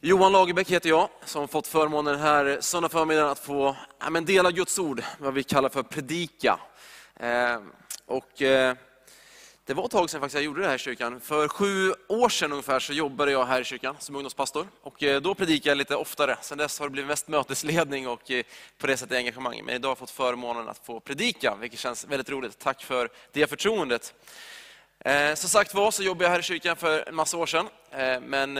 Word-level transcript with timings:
Johan 0.00 0.32
Lagerbäck 0.32 0.70
heter 0.70 0.88
jag, 0.88 1.08
som 1.24 1.48
fått 1.48 1.66
förmånen 1.66 2.12
den 2.12 2.22
här 2.22 2.58
söndag 2.60 2.88
förmiddagen 2.88 3.30
att 3.30 3.38
få 3.38 3.76
ja, 4.00 4.10
men 4.10 4.24
dela 4.24 4.50
Guds 4.50 4.78
ord, 4.78 5.02
vad 5.18 5.34
vi 5.34 5.42
kallar 5.42 5.68
för 5.68 5.82
predika. 5.82 6.60
Eh, 7.16 7.58
och, 8.06 8.42
eh, 8.42 8.74
det 9.64 9.74
var 9.74 9.84
ett 9.84 9.90
tag 9.90 10.10
sedan 10.10 10.20
faktiskt 10.20 10.34
jag 10.34 10.44
gjorde 10.44 10.60
det 10.60 10.66
här 10.66 10.74
i 10.74 10.78
kyrkan. 10.78 11.20
För 11.20 11.48
sju 11.48 11.92
år 12.08 12.28
sedan 12.28 12.52
ungefär 12.52 12.80
så 12.80 12.92
jobbade 12.92 13.32
jag 13.32 13.46
här 13.46 13.60
i 13.60 13.64
kyrkan 13.64 13.96
som 13.98 14.16
ungdomspastor. 14.16 14.68
Och 14.82 15.02
eh, 15.02 15.20
då 15.20 15.34
predikade 15.34 15.70
jag 15.70 15.78
lite 15.78 15.96
oftare. 15.96 16.36
Sedan 16.42 16.58
dess 16.58 16.78
har 16.78 16.86
det 16.86 16.90
blivit 16.90 17.08
mest 17.08 17.28
mötesledning 17.28 18.08
och 18.08 18.30
eh, 18.30 18.44
på 18.78 18.86
det 18.86 18.96
sättet 18.96 19.16
engagemang. 19.16 19.62
Men 19.64 19.74
idag 19.74 19.88
har 19.88 19.90
jag 19.90 19.98
fått 19.98 20.10
förmånen 20.10 20.68
att 20.68 20.78
få 20.86 21.00
predika, 21.00 21.56
vilket 21.60 21.80
känns 21.80 22.04
väldigt 22.04 22.30
roligt. 22.30 22.58
Tack 22.58 22.82
för 22.82 23.08
det 23.32 23.46
förtroendet. 23.46 24.14
Eh, 25.04 25.34
som 25.34 25.48
sagt 25.48 25.74
var 25.74 25.90
så 25.90 26.02
jobbade 26.02 26.24
jag 26.24 26.30
här 26.30 26.38
i 26.38 26.42
kyrkan 26.42 26.76
för 26.76 27.08
en 27.08 27.14
massa 27.14 27.36
år 27.36 27.46
sedan. 27.46 27.68
Eh, 27.90 28.20
men 28.20 28.58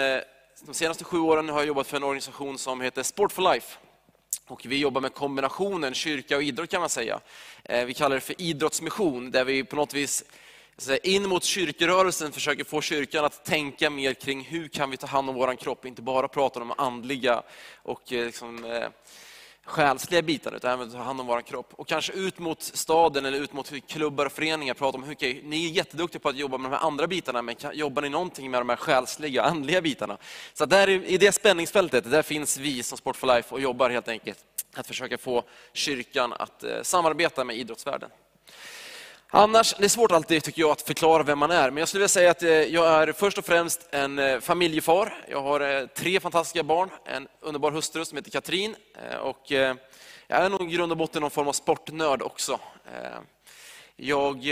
de 0.66 0.74
senaste 0.74 1.04
sju 1.04 1.18
åren 1.18 1.48
har 1.48 1.58
jag 1.58 1.66
jobbat 1.66 1.86
för 1.86 1.96
en 1.96 2.02
organisation 2.02 2.58
som 2.58 2.80
heter 2.80 3.02
Sport 3.02 3.32
for 3.32 3.52
Life. 3.54 3.78
Och 4.46 4.66
vi 4.66 4.78
jobbar 4.78 5.00
med 5.00 5.14
kombinationen 5.14 5.94
kyrka 5.94 6.36
och 6.36 6.42
idrott 6.42 6.70
kan 6.70 6.80
man 6.80 6.88
säga. 6.88 7.20
Eh, 7.64 7.84
vi 7.84 7.94
kallar 7.94 8.14
det 8.14 8.20
för 8.20 8.40
idrottsmission, 8.42 9.30
där 9.30 9.44
vi 9.44 9.64
på 9.64 9.76
något 9.76 9.94
vis 9.94 10.24
in 11.02 11.28
mot 11.28 11.44
kyrkorörelsen 11.44 12.32
försöker 12.32 12.64
få 12.64 12.80
kyrkan 12.80 13.24
att 13.24 13.44
tänka 13.44 13.90
mer 13.90 14.14
kring 14.14 14.44
hur 14.44 14.68
kan 14.68 14.90
vi 14.90 14.96
ta 14.96 15.06
hand 15.06 15.28
om 15.30 15.34
vår 15.34 15.56
kropp, 15.56 15.84
inte 15.84 16.02
bara 16.02 16.28
prata 16.28 16.60
om 16.60 16.72
andliga 16.76 17.42
och 17.82 18.12
eh, 18.12 18.26
liksom, 18.26 18.64
eh, 18.64 18.88
själsliga 19.68 20.22
bitar, 20.22 20.52
utan 20.56 20.72
även 20.72 20.90
ta 20.90 20.98
hand 20.98 21.20
om 21.20 21.26
vår 21.26 21.42
kropp. 21.42 21.72
Och 21.72 21.88
kanske 21.88 22.12
ut 22.12 22.38
mot 22.38 22.62
staden 22.62 23.24
eller 23.24 23.38
ut 23.38 23.52
mot 23.52 23.72
klubbar 23.88 24.26
och 24.26 24.32
föreningar, 24.32 24.74
prata 24.74 24.98
om 24.98 25.04
hur 25.04 25.12
okay, 25.12 25.40
ni 25.44 25.66
är 25.66 25.70
jätteduktiga 25.70 26.20
på 26.20 26.28
att 26.28 26.36
jobba 26.36 26.58
med 26.58 26.70
de 26.70 26.76
här 26.76 26.86
andra 26.86 27.06
bitarna, 27.06 27.42
men 27.42 27.54
jobbar 27.72 28.02
ni 28.02 28.08
någonting 28.08 28.50
med 28.50 28.60
de 28.60 28.68
här 28.68 28.76
själsliga, 28.76 29.42
andliga 29.42 29.80
bitarna? 29.80 30.18
Så 30.52 30.66
där 30.66 30.88
i 30.88 31.18
det 31.18 31.32
spänningsfältet, 31.32 32.10
där 32.10 32.22
finns 32.22 32.58
vi 32.58 32.82
som 32.82 32.98
Sport 32.98 33.16
for 33.16 33.26
Life 33.26 33.54
och 33.54 33.60
jobbar 33.60 33.90
helt 33.90 34.08
enkelt 34.08 34.38
att 34.74 34.86
försöka 34.86 35.18
få 35.18 35.42
kyrkan 35.72 36.32
att 36.32 36.64
eh, 36.64 36.82
samarbeta 36.82 37.44
med 37.44 37.56
idrottsvärlden. 37.56 38.10
Annars, 39.30 39.74
det 39.78 39.84
är 39.84 39.88
svårt 39.88 40.12
alltid 40.12 40.42
tycker 40.42 40.62
jag 40.62 40.70
att 40.70 40.82
förklara 40.82 41.22
vem 41.22 41.38
man 41.38 41.50
är, 41.50 41.70
men 41.70 41.76
jag 41.78 41.88
skulle 41.88 41.98
vilja 41.98 42.08
säga 42.08 42.30
att 42.30 42.42
eh, 42.42 42.50
jag 42.50 42.86
är 42.86 43.12
först 43.12 43.38
och 43.38 43.44
främst 43.44 43.88
en 43.90 44.18
eh, 44.18 44.40
familjefar. 44.40 45.24
Jag 45.28 45.42
har 45.42 45.60
eh, 45.60 45.86
tre 45.86 46.20
fantastiska 46.20 46.62
barn, 46.62 46.90
en 47.04 47.28
underbar 47.40 47.70
hustru 47.70 48.04
som 48.04 48.16
heter 48.16 48.30
Katrin 48.30 48.76
och 49.20 49.50
jag 49.50 49.78
är 50.28 50.48
nog 50.48 50.72
i 50.72 50.74
grund 50.74 50.92
och 50.92 50.98
botten 50.98 51.20
någon 51.22 51.30
form 51.30 51.48
av 51.48 51.52
sportnörd 51.52 52.22
också. 52.22 52.60
Jag 53.96 54.44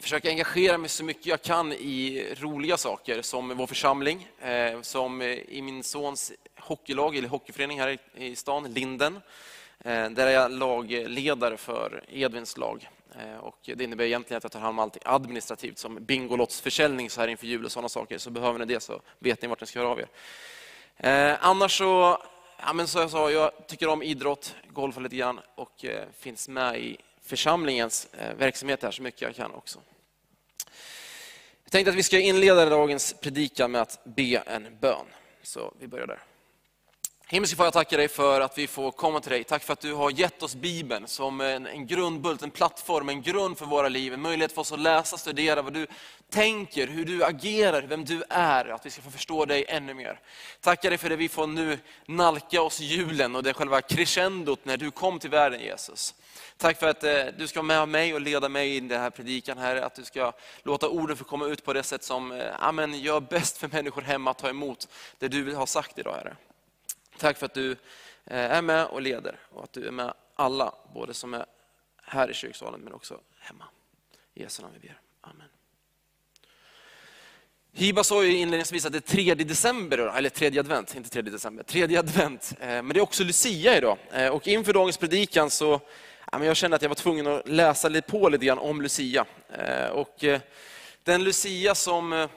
försöker 0.00 0.28
engagera 0.28 0.78
mig 0.78 0.88
så 0.88 1.04
mycket 1.04 1.26
jag 1.26 1.42
kan 1.42 1.72
i 1.72 2.26
roliga 2.38 2.76
saker, 2.76 3.22
som 3.22 3.56
vår 3.56 3.66
församling, 3.66 4.28
som 4.82 5.22
i 5.22 5.62
min 5.62 5.82
sons 5.82 6.32
hockeylag, 6.58 7.16
eller 7.16 7.28
hockeyförening 7.28 7.80
här 7.80 7.98
i 8.14 8.36
stan, 8.36 8.72
Linden. 8.72 9.20
Där 9.84 10.26
är 10.26 10.30
jag 10.30 10.50
lagledare 10.50 11.56
för 11.56 12.04
Edvins 12.08 12.56
lag. 12.56 12.88
Eh, 13.18 13.36
och 13.36 13.58
det 13.64 13.84
innebär 13.84 14.04
egentligen 14.04 14.36
att 14.38 14.44
jag 14.44 14.52
tar 14.52 14.60
hand 14.60 14.70
om 14.70 14.78
allt 14.78 14.96
administrativt 15.04 15.78
som 15.78 16.04
Bingolottsförsäljning 16.04 17.10
så 17.10 17.20
här 17.20 17.28
inför 17.28 17.46
jul 17.46 17.64
och 17.64 17.72
sådana 17.72 17.88
saker. 17.88 18.18
Så 18.18 18.30
behöver 18.30 18.58
ni 18.58 18.64
det 18.64 18.80
så 18.80 19.00
vet 19.18 19.42
ni 19.42 19.48
vart 19.48 19.60
ni 19.60 19.66
ska 19.66 19.78
höra 19.78 19.88
av 19.88 20.00
er. 20.00 20.08
Eh, 20.96 21.36
annars 21.40 21.78
så, 21.78 22.22
ja, 22.58 22.72
men 22.72 22.88
som 22.88 23.00
jag 23.00 23.10
sa, 23.10 23.30
jag 23.30 23.66
tycker 23.66 23.88
om 23.88 24.02
idrott, 24.02 24.54
golfar 24.68 25.00
lite 25.00 25.16
grann 25.16 25.40
och 25.54 25.84
eh, 25.84 26.04
finns 26.18 26.48
med 26.48 26.80
i 26.80 26.96
församlingens 27.22 28.08
eh, 28.12 28.34
verksamhet 28.34 28.82
här 28.82 28.90
så 28.90 29.02
mycket 29.02 29.22
jag 29.22 29.34
kan 29.34 29.54
också. 29.54 29.78
Jag 31.64 31.72
tänkte 31.72 31.90
att 31.90 31.96
vi 31.96 32.02
ska 32.02 32.18
inleda 32.18 32.70
dagens 32.70 33.14
predikan 33.20 33.70
med 33.70 33.80
att 33.80 34.00
be 34.04 34.42
en 34.46 34.78
bön. 34.80 35.06
Så 35.42 35.74
vi 35.78 35.88
börjar 35.88 36.06
där. 36.06 36.22
Himmelske 37.28 37.56
Far, 37.56 37.64
jag 37.64 37.72
tackar 37.72 37.98
dig 37.98 38.08
för 38.08 38.40
att 38.40 38.58
vi 38.58 38.66
får 38.66 38.90
komma 38.90 39.20
till 39.20 39.30
dig. 39.30 39.44
Tack 39.44 39.62
för 39.62 39.72
att 39.72 39.80
du 39.80 39.94
har 39.94 40.10
gett 40.10 40.42
oss 40.42 40.54
Bibeln 40.54 41.06
som 41.06 41.40
en, 41.40 41.66
en 41.66 41.86
grundbult, 41.86 42.42
en 42.42 42.50
plattform, 42.50 43.08
en 43.08 43.22
grund 43.22 43.58
för 43.58 43.66
våra 43.66 43.88
liv. 43.88 44.14
En 44.14 44.20
möjlighet 44.20 44.52
för 44.52 44.60
oss 44.60 44.72
att 44.72 44.80
läsa, 44.80 45.16
studera 45.18 45.62
vad 45.62 45.72
du 45.72 45.86
tänker, 46.30 46.86
hur 46.86 47.04
du 47.04 47.24
agerar, 47.24 47.82
vem 47.82 48.04
du 48.04 48.22
är. 48.28 48.68
Att 48.68 48.86
vi 48.86 48.90
ska 48.90 49.02
få 49.02 49.10
förstå 49.10 49.44
dig 49.44 49.64
ännu 49.68 49.94
mer. 49.94 50.20
Tackar 50.60 50.90
dig 50.90 50.98
för 50.98 51.08
det 51.08 51.16
vi 51.16 51.28
får 51.28 51.46
nu 51.46 51.78
nalka 52.06 52.62
oss 52.62 52.80
julen 52.80 53.36
och 53.36 53.42
det 53.42 53.54
själva 53.54 53.80
crescendot 53.80 54.64
när 54.64 54.76
du 54.76 54.90
kom 54.90 55.18
till 55.18 55.30
världen 55.30 55.60
Jesus. 55.60 56.14
Tack 56.56 56.78
för 56.78 56.88
att 56.88 57.04
eh, 57.04 57.24
du 57.38 57.48
ska 57.48 57.62
vara 57.62 57.66
med 57.66 57.88
mig 57.88 58.14
och 58.14 58.20
leda 58.20 58.48
mig 58.48 58.76
i 58.76 58.80
den 58.80 59.00
här 59.00 59.10
predikan, 59.10 59.58
Herre. 59.58 59.84
Att 59.84 59.94
du 59.94 60.04
ska 60.04 60.32
låta 60.62 60.88
orden 60.88 61.16
få 61.16 61.24
komma 61.24 61.46
ut 61.46 61.64
på 61.64 61.72
det 61.72 61.82
sätt 61.82 62.04
som 62.04 62.32
eh, 62.32 62.46
amen, 62.58 63.00
gör 63.00 63.20
bäst 63.20 63.58
för 63.58 63.68
människor 63.68 64.02
hemma 64.02 64.30
att 64.30 64.38
ta 64.38 64.48
emot 64.48 64.88
det 65.18 65.28
du 65.28 65.54
har 65.54 65.66
sagt 65.66 65.98
idag, 65.98 66.14
Herre. 66.14 66.36
Tack 67.18 67.38
för 67.38 67.46
att 67.46 67.54
du 67.54 67.70
eh, 68.24 68.56
är 68.56 68.62
med 68.62 68.86
och 68.86 69.02
leder 69.02 69.38
och 69.50 69.64
att 69.64 69.72
du 69.72 69.86
är 69.86 69.90
med 69.90 70.14
alla, 70.34 70.74
både 70.94 71.14
som 71.14 71.34
är 71.34 71.46
här 72.02 72.30
i 72.30 72.34
kyrksalen 72.34 72.80
men 72.80 72.92
också 72.92 73.20
hemma. 73.40 73.64
I 74.34 74.42
Jesu 74.42 74.62
namn 74.62 74.74
vi 74.80 74.88
ber. 74.88 75.00
Amen. 75.20 75.48
Hiba 77.72 78.04
sa 78.04 78.24
ju 78.24 78.36
inledningsvis 78.36 78.86
att 78.86 78.92
det 78.92 78.98
är 78.98 79.00
tredje 79.00 79.44
december, 79.44 79.98
eller 79.98 80.28
tredje 80.28 80.60
advent, 80.60 80.94
inte 80.96 81.10
tredje 81.10 81.32
december, 81.32 81.62
tredje 81.62 81.98
advent. 81.98 82.52
Eh, 82.60 82.66
men 82.66 82.88
det 82.88 82.98
är 82.98 83.02
också 83.02 83.24
Lucia 83.24 83.76
idag. 83.76 83.98
Eh, 84.12 84.28
och 84.28 84.48
inför 84.48 84.72
dagens 84.72 84.96
predikan 84.96 85.50
så, 85.50 85.80
jag 86.32 86.56
kände 86.56 86.76
att 86.76 86.82
jag 86.82 86.88
var 86.88 86.94
tvungen 86.94 87.26
att 87.26 87.48
läsa 87.48 87.88
lite 87.88 88.10
på 88.10 88.28
lite 88.28 88.44
grann 88.44 88.58
om 88.58 88.82
Lucia. 88.82 89.26
Och 89.92 90.24
den 91.02 91.24
Lucia 91.24 91.74
som 91.74 92.28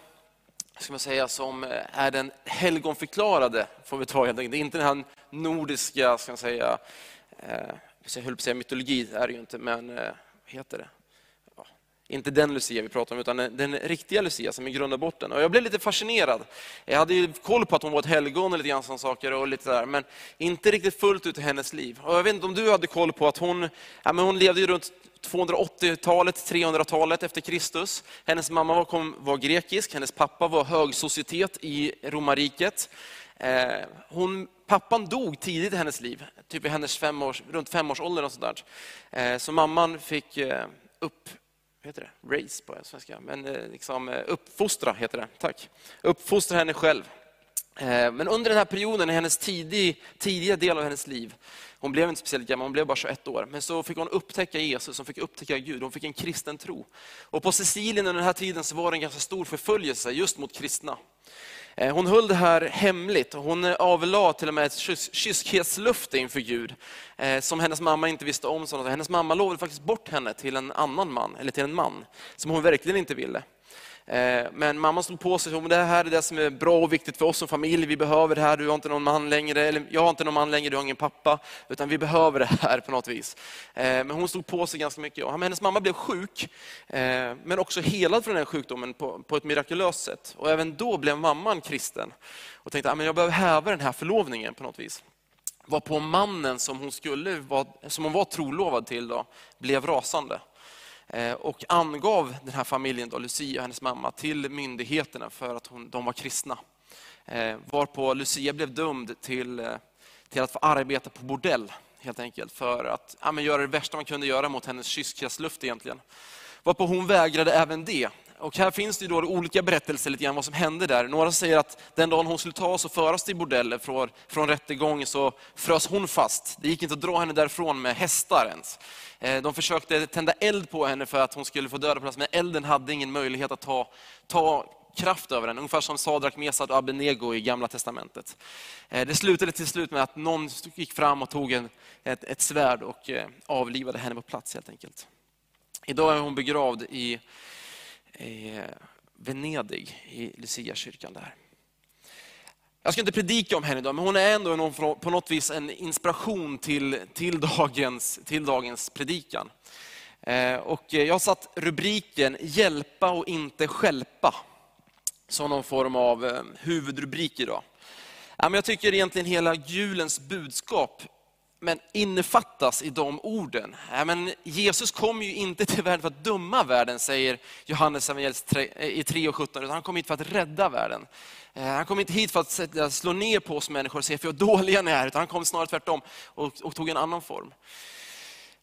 ska 0.79 0.93
man 0.93 0.99
säga, 0.99 1.27
som 1.27 1.63
eh, 1.63 1.99
är 1.99 2.11
den 2.11 2.31
helgonförklarade, 2.45 3.67
får 3.85 3.97
vi 3.97 4.05
ta 4.05 4.25
helt 4.25 4.39
enkelt. 4.39 4.51
Det 4.51 4.57
är 4.57 4.59
inte 4.59 4.77
den 4.77 4.87
här 4.87 5.03
nordiska, 5.29 6.17
ska 6.17 6.31
man 6.31 6.37
säga, 6.37 6.77
eh, 7.37 7.75
jag 8.15 8.21
höll 8.21 8.35
på 8.35 8.39
att 8.39 8.41
säga 8.41 8.53
mytologi, 8.53 9.07
är 9.13 9.27
det 9.27 9.33
ju 9.33 9.39
inte, 9.39 9.57
men 9.57 9.97
eh, 9.97 10.11
heter 10.45 10.77
det? 10.77 10.87
Inte 12.11 12.31
den 12.31 12.53
Lucia 12.53 12.81
vi 12.81 12.89
pratar 12.89 13.15
om, 13.15 13.21
utan 13.21 13.37
den, 13.37 13.75
riktiga 13.75 14.21
Lucia 14.21 14.53
som 14.53 14.67
är 14.67 14.71
grund 14.71 14.93
och 14.93 14.99
botten. 14.99 15.31
Och 15.31 15.41
jag 15.41 15.51
blev 15.51 15.63
lite 15.63 15.79
fascinerad. 15.79 16.41
Jag 16.85 16.97
hade 16.97 17.13
ju 17.13 17.33
koll 17.33 17.65
på 17.65 17.75
att 17.75 17.83
hon 17.83 17.91
var 17.91 17.99
ett 17.99 18.05
helgon 18.05 18.51
och 18.51 18.57
lite 18.57 18.69
grann 18.69 18.83
sådana 18.83 18.97
saker, 18.97 19.33
och 19.33 19.47
lite 19.47 19.69
där, 19.69 19.85
men 19.85 20.03
inte 20.37 20.71
riktigt 20.71 20.99
fullt 20.99 21.25
ut 21.25 21.37
i 21.37 21.41
hennes 21.41 21.73
liv. 21.73 21.99
Och 22.03 22.15
jag 22.15 22.23
vet 22.23 22.33
inte 22.33 22.45
om 22.45 22.53
du 22.53 22.71
hade 22.71 22.87
koll 22.87 23.13
på 23.13 23.27
att 23.27 23.37
hon, 23.37 23.69
ja, 24.03 24.13
men 24.13 24.25
hon 24.25 24.39
levde 24.39 24.61
ju 24.61 24.67
runt 24.67 24.91
280-talet, 25.27 26.35
300-talet 26.35 27.23
efter 27.23 27.41
Kristus. 27.41 28.03
Hennes 28.25 28.51
mamma 28.51 28.75
var, 28.75 28.85
kom, 28.85 29.15
var 29.19 29.37
grekisk, 29.37 29.93
hennes 29.93 30.11
pappa 30.11 30.47
var 30.47 30.63
högsocietet 30.63 31.57
i 31.61 31.93
romarriket. 32.03 32.89
Eh, 33.35 33.67
hon, 34.09 34.47
pappan 34.67 35.05
dog 35.05 35.39
tidigt 35.39 35.73
i 35.73 35.75
hennes 35.75 36.01
liv, 36.01 36.23
typ 36.47 36.65
i 36.65 36.69
hennes 36.69 36.97
fem 36.97 37.21
års, 37.23 37.43
runt 37.51 37.69
femårsåldern. 37.69 38.25
Och 38.25 38.31
sådär. 38.31 38.53
Eh, 39.11 39.37
så 39.37 39.51
mamman 39.51 39.99
fick 39.99 40.37
eh, 40.37 40.65
upp, 40.99 41.29
heter 41.89 42.11
det? 42.21 42.35
Race 42.35 42.63
på 42.63 42.75
svenska, 42.83 43.19
men 43.19 43.45
eh, 43.45 43.67
liksom, 43.71 44.09
eh, 44.09 44.23
uppfostra 44.27 44.93
heter 44.93 45.17
det. 45.17 45.27
Tack. 45.37 45.69
Uppfostra 46.01 46.57
henne 46.57 46.73
själv. 46.73 47.09
Eh, 47.75 48.11
men 48.11 48.27
under 48.27 48.49
den 48.49 48.57
här 48.57 48.65
perioden, 48.65 49.09
i 49.09 49.13
hennes 49.13 49.37
tidig, 49.37 50.03
tidiga 50.17 50.55
del 50.55 50.77
av 50.77 50.83
hennes 50.83 51.07
liv, 51.07 51.35
hon 51.79 51.91
blev 51.91 52.09
inte 52.09 52.19
speciellt 52.19 52.47
gammal, 52.47 52.65
hon 52.65 52.73
blev 52.73 52.85
bara 52.85 52.95
21 52.95 53.27
år. 53.27 53.47
Men 53.51 53.61
så 53.61 53.83
fick 53.83 53.97
hon 53.97 54.09
upptäcka 54.09 54.59
Jesus, 54.59 54.97
hon 54.97 55.05
fick 55.05 55.17
upptäcka 55.17 55.57
Gud, 55.57 55.81
hon 55.81 55.91
fick 55.91 56.03
en 56.03 56.13
kristen 56.13 56.57
tro. 56.57 56.85
Och 57.21 57.43
på 57.43 57.51
Sicilien 57.51 58.07
under 58.07 58.13
den 58.13 58.23
här 58.23 58.33
tiden 58.33 58.63
så 58.63 58.75
var 58.75 58.91
det 58.91 58.97
en 58.97 59.01
ganska 59.01 59.19
stor 59.19 59.45
förföljelse 59.45 60.11
just 60.11 60.37
mot 60.37 60.53
kristna. 60.53 60.97
Eh, 61.81 61.93
hon 61.93 62.07
höll 62.07 62.27
det 62.27 62.35
här 62.35 62.61
hemligt 62.61 63.33
och 63.33 63.43
hon 63.43 63.65
avlade 63.65 64.39
till 64.39 64.47
och 64.47 64.53
med 64.53 64.65
ett 64.65 64.77
kyskhetslöfte 65.11 66.17
inför 66.17 66.39
Gud, 66.39 66.75
eh, 67.17 67.39
som 67.39 67.59
hennes 67.59 67.81
mamma 67.81 68.09
inte 68.09 68.25
visste 68.25 68.47
om. 68.47 68.65
Hennes 68.87 69.09
mamma 69.09 69.33
lovade 69.33 69.59
faktiskt 69.59 69.83
bort 69.83 70.09
henne 70.09 70.33
till 70.33 70.55
en 70.55 70.71
annan 70.71 71.11
man, 71.11 71.35
eller 71.39 71.51
till 71.51 71.63
en 71.63 71.73
man, 71.73 72.05
som 72.35 72.51
hon 72.51 72.61
verkligen 72.61 72.97
inte 72.97 73.15
ville. 73.15 73.43
Eh, 74.09 74.47
men 74.53 74.79
mamma 74.79 75.03
stod 75.03 75.19
på 75.19 75.37
sig, 75.37 75.61
det 75.61 75.75
här 75.75 76.05
är 76.05 76.09
det 76.09 76.21
som 76.21 76.37
är 76.37 76.49
bra 76.49 76.79
och 76.79 76.93
viktigt 76.93 77.17
för 77.17 77.25
oss 77.25 77.37
som 77.37 77.47
familj, 77.47 77.85
vi 77.85 77.97
behöver 77.97 78.35
det 78.35 78.41
här, 78.41 78.57
du 78.57 78.67
har 78.67 78.75
inte 78.75 78.89
någon 78.89 79.03
man 79.03 79.29
längre, 79.29 79.61
eller 79.61 79.85
jag 79.89 80.01
har 80.01 80.09
inte 80.09 80.23
någon 80.23 80.33
man 80.33 80.51
längre, 80.51 80.69
du 80.69 80.75
har 80.75 80.83
ingen 80.83 80.95
pappa, 80.95 81.39
utan 81.69 81.89
vi 81.89 81.97
behöver 81.97 82.39
det 82.39 82.45
här 82.45 82.79
på 82.79 82.91
något 82.91 83.07
vis. 83.07 83.35
Eh, 83.73 83.83
men 83.83 84.11
hon 84.11 84.27
stod 84.27 84.47
på 84.47 84.67
sig 84.67 84.79
ganska 84.79 85.01
mycket. 85.01 85.25
Och 85.25 85.31
hennes 85.31 85.61
mamma 85.61 85.79
blev 85.79 85.93
sjuk, 85.93 86.49
eh, 86.87 87.35
men 87.43 87.59
också 87.59 87.81
helad 87.81 88.23
från 88.23 88.35
den 88.35 88.45
sjukdomen 88.45 88.93
på, 88.93 89.23
på 89.27 89.37
ett 89.37 89.43
mirakulöst 89.43 90.03
sätt. 90.03 90.35
Och 90.37 90.49
även 90.49 90.75
då 90.75 90.97
blev 90.97 91.17
mamman 91.17 91.61
kristen 91.61 92.13
och 92.55 92.71
tänkte 92.71 92.91
att 92.91 93.05
jag 93.05 93.15
behöver 93.15 93.33
häva 93.33 93.71
den 93.71 93.81
här 93.81 93.91
förlovningen 93.91 94.53
på 94.53 94.63
något 94.63 94.79
vis 94.79 95.03
var 95.65 95.79
på 95.79 95.99
mannen 95.99 96.59
som 96.59 96.79
hon, 96.79 96.91
skulle, 96.91 97.43
som 97.87 98.03
hon 98.03 98.13
var 98.13 98.25
trolovad 98.25 98.85
till 98.85 99.07
då, 99.07 99.25
blev 99.57 99.85
rasande. 99.85 100.39
Eh, 101.09 101.33
och 101.33 101.63
angav 101.69 102.35
den 102.43 102.53
här 102.53 102.63
familjen, 102.63 103.09
då, 103.09 103.17
Lucia 103.17 103.59
och 103.59 103.61
hennes 103.61 103.81
mamma, 103.81 104.11
till 104.11 104.49
myndigheterna 104.49 105.29
för 105.29 105.55
att 105.55 105.67
hon, 105.67 105.89
de 105.89 106.05
var 106.05 106.13
kristna. 106.13 106.57
Eh, 107.25 107.57
varpå 107.71 108.13
Lucia 108.13 108.53
blev 108.53 108.73
dömd 108.73 109.21
till, 109.21 109.59
eh, 109.59 109.71
till 110.29 110.41
att 110.41 110.51
få 110.51 110.59
arbeta 110.59 111.09
på 111.09 111.23
bordell, 111.23 111.71
helt 111.99 112.19
enkelt, 112.19 112.51
för 112.51 112.85
att 112.85 113.15
ja, 113.21 113.41
göra 113.41 113.61
det 113.61 113.67
värsta 113.67 113.97
man 113.97 114.05
kunde 114.05 114.27
göra 114.27 114.49
mot 114.49 114.65
hennes 114.65 114.87
kyskhetslöfte 114.87 115.67
egentligen. 115.67 116.01
Varpå 116.63 116.85
hon 116.85 117.07
vägrade 117.07 117.51
även 117.51 117.85
det. 117.85 118.09
Och 118.39 118.57
här 118.57 118.71
finns 118.71 118.97
det 118.97 119.05
ju 119.05 119.09
då 119.09 119.17
olika 119.17 119.61
berättelser 119.61 120.09
lite 120.09 120.23
grann 120.23 120.35
vad 120.35 120.45
som 120.45 120.53
hände 120.53 120.87
där. 120.87 121.07
Några 121.07 121.31
säger 121.31 121.57
att 121.57 121.81
den 121.95 122.09
dagen 122.09 122.25
hon 122.25 122.39
skulle 122.39 122.53
tas 122.53 122.85
och 122.85 122.91
föras 122.91 123.23
till 123.23 123.35
bordellen 123.35 123.79
från, 123.79 124.09
från 124.27 124.47
rättegången 124.47 125.07
så 125.07 125.31
frös 125.55 125.87
hon 125.87 126.07
fast. 126.07 126.57
Det 126.61 126.69
gick 126.69 126.83
inte 126.83 126.93
att 126.93 127.01
dra 127.01 127.19
henne 127.19 127.33
därifrån 127.33 127.81
med 127.81 127.95
hästar 127.95 128.47
ens. 128.49 128.79
Eh, 129.19 129.41
de 129.41 129.53
försökte 129.53 130.07
tända 130.07 130.31
eld 130.31 130.69
på 130.69 130.85
henne 130.85 131.05
för 131.05 131.19
att 131.19 131.33
hon 131.33 131.45
skulle 131.45 131.69
få 131.69 131.77
döda 131.77 131.95
på 131.95 132.01
plats, 132.01 132.17
men 132.17 132.27
elden 132.31 132.63
hade 132.63 132.93
ingen 132.93 133.11
möjlighet 133.11 133.51
att 133.51 133.61
ta, 133.61 133.91
ta 134.27 134.65
kraft 134.95 135.31
över 135.31 135.47
henne. 135.47 135.59
Ungefär 135.59 135.81
som 135.81 135.97
Sadrak, 135.97 136.37
Mesad 136.37 136.71
och 136.71 136.77
Abednego 136.77 137.33
i 137.33 137.41
Gamla 137.41 137.67
Testamentet. 137.67 138.37
Eh, 138.89 139.07
det 139.07 139.15
slutade 139.15 139.51
till 139.51 139.67
slut 139.67 139.91
med 139.91 140.03
att 140.03 140.15
någon 140.15 140.49
gick 140.75 140.93
fram 140.93 141.21
och 141.21 141.29
tog 141.29 141.51
en, 141.51 141.69
ett, 142.03 142.23
ett 142.23 142.41
svärd 142.41 142.83
och 142.83 143.09
eh, 143.09 143.27
avlivade 143.45 143.97
henne 143.97 144.15
på 144.15 144.21
plats 144.21 144.53
helt 144.53 144.69
enkelt. 144.69 145.07
Idag 145.85 146.15
är 146.17 146.19
hon 146.19 146.35
begravd 146.35 146.83
i, 146.83 147.19
i 148.19 148.57
eh, 148.57 148.63
Venedig, 149.15 150.03
i 150.11 150.41
Lucia-kyrkan 150.41 151.13
där. 151.13 151.35
Jag 152.83 152.93
ska 152.93 153.01
inte 153.01 153.11
predika 153.11 153.57
om 153.57 153.63
henne 153.63 153.79
idag, 153.79 153.95
men 153.95 154.05
hon 154.05 154.15
är 154.15 154.35
ändå 154.35 154.71
på 154.95 155.09
något 155.09 155.31
vis 155.31 155.51
en 155.51 155.69
inspiration 155.69 156.57
till, 156.57 156.99
till, 157.13 157.39
dagens, 157.39 158.19
till 158.25 158.45
dagens 158.45 158.89
predikan. 158.89 159.49
Eh, 160.21 160.55
och 160.55 160.93
eh, 160.93 161.03
jag 161.03 161.13
har 161.13 161.19
satt 161.19 161.47
rubriken 161.55 162.37
Hjälpa 162.39 163.11
och 163.11 163.27
inte 163.27 163.67
skälpa 163.67 164.35
som 165.27 165.49
någon 165.49 165.63
form 165.63 165.95
av 165.95 166.47
huvudrubrik 166.59 167.39
idag. 167.39 167.63
Jag 168.37 168.65
tycker 168.65 168.93
egentligen 168.93 169.25
hela 169.25 169.55
julens 169.55 170.19
budskap 170.19 171.03
men 171.59 171.79
innefattas 171.93 172.81
i 172.81 172.89
de 172.89 173.19
orden. 173.19 173.75
men 174.05 174.31
Jesus 174.43 174.91
kom 174.91 175.21
ju 175.23 175.35
inte 175.35 175.65
till 175.65 175.83
världen 175.83 176.01
för 176.01 176.07
att 176.07 176.23
döma 176.23 176.63
världen, 176.63 176.99
säger 176.99 177.37
Johannes 177.65 178.09
eh, 178.09 178.87
i 178.87 179.03
3 179.03 179.27
och 179.29 179.35
17, 179.35 179.63
utan 179.63 179.73
han 179.73 179.81
kom 179.81 179.95
hit 179.95 180.07
för 180.07 180.13
att 180.13 180.31
rädda 180.31 180.69
världen. 180.69 181.07
Eh, 181.53 181.63
han 181.63 181.85
kom 181.85 181.99
inte 181.99 182.13
hit 182.13 182.31
för 182.31 182.39
att 182.39 182.93
slå 182.93 183.13
ner 183.13 183.39
på 183.39 183.57
oss 183.57 183.69
människor 183.69 183.99
och 183.99 184.05
se 184.05 184.17
hur 184.21 184.31
dåliga 184.31 184.81
ni 184.81 184.91
är, 184.91 185.07
utan 185.07 185.19
han 185.19 185.27
kom 185.27 185.45
snarare 185.45 185.67
tvärtom 185.67 186.01
och, 186.25 186.61
och 186.61 186.75
tog 186.75 186.89
en 186.89 186.97
annan 186.97 187.21
form. 187.21 187.53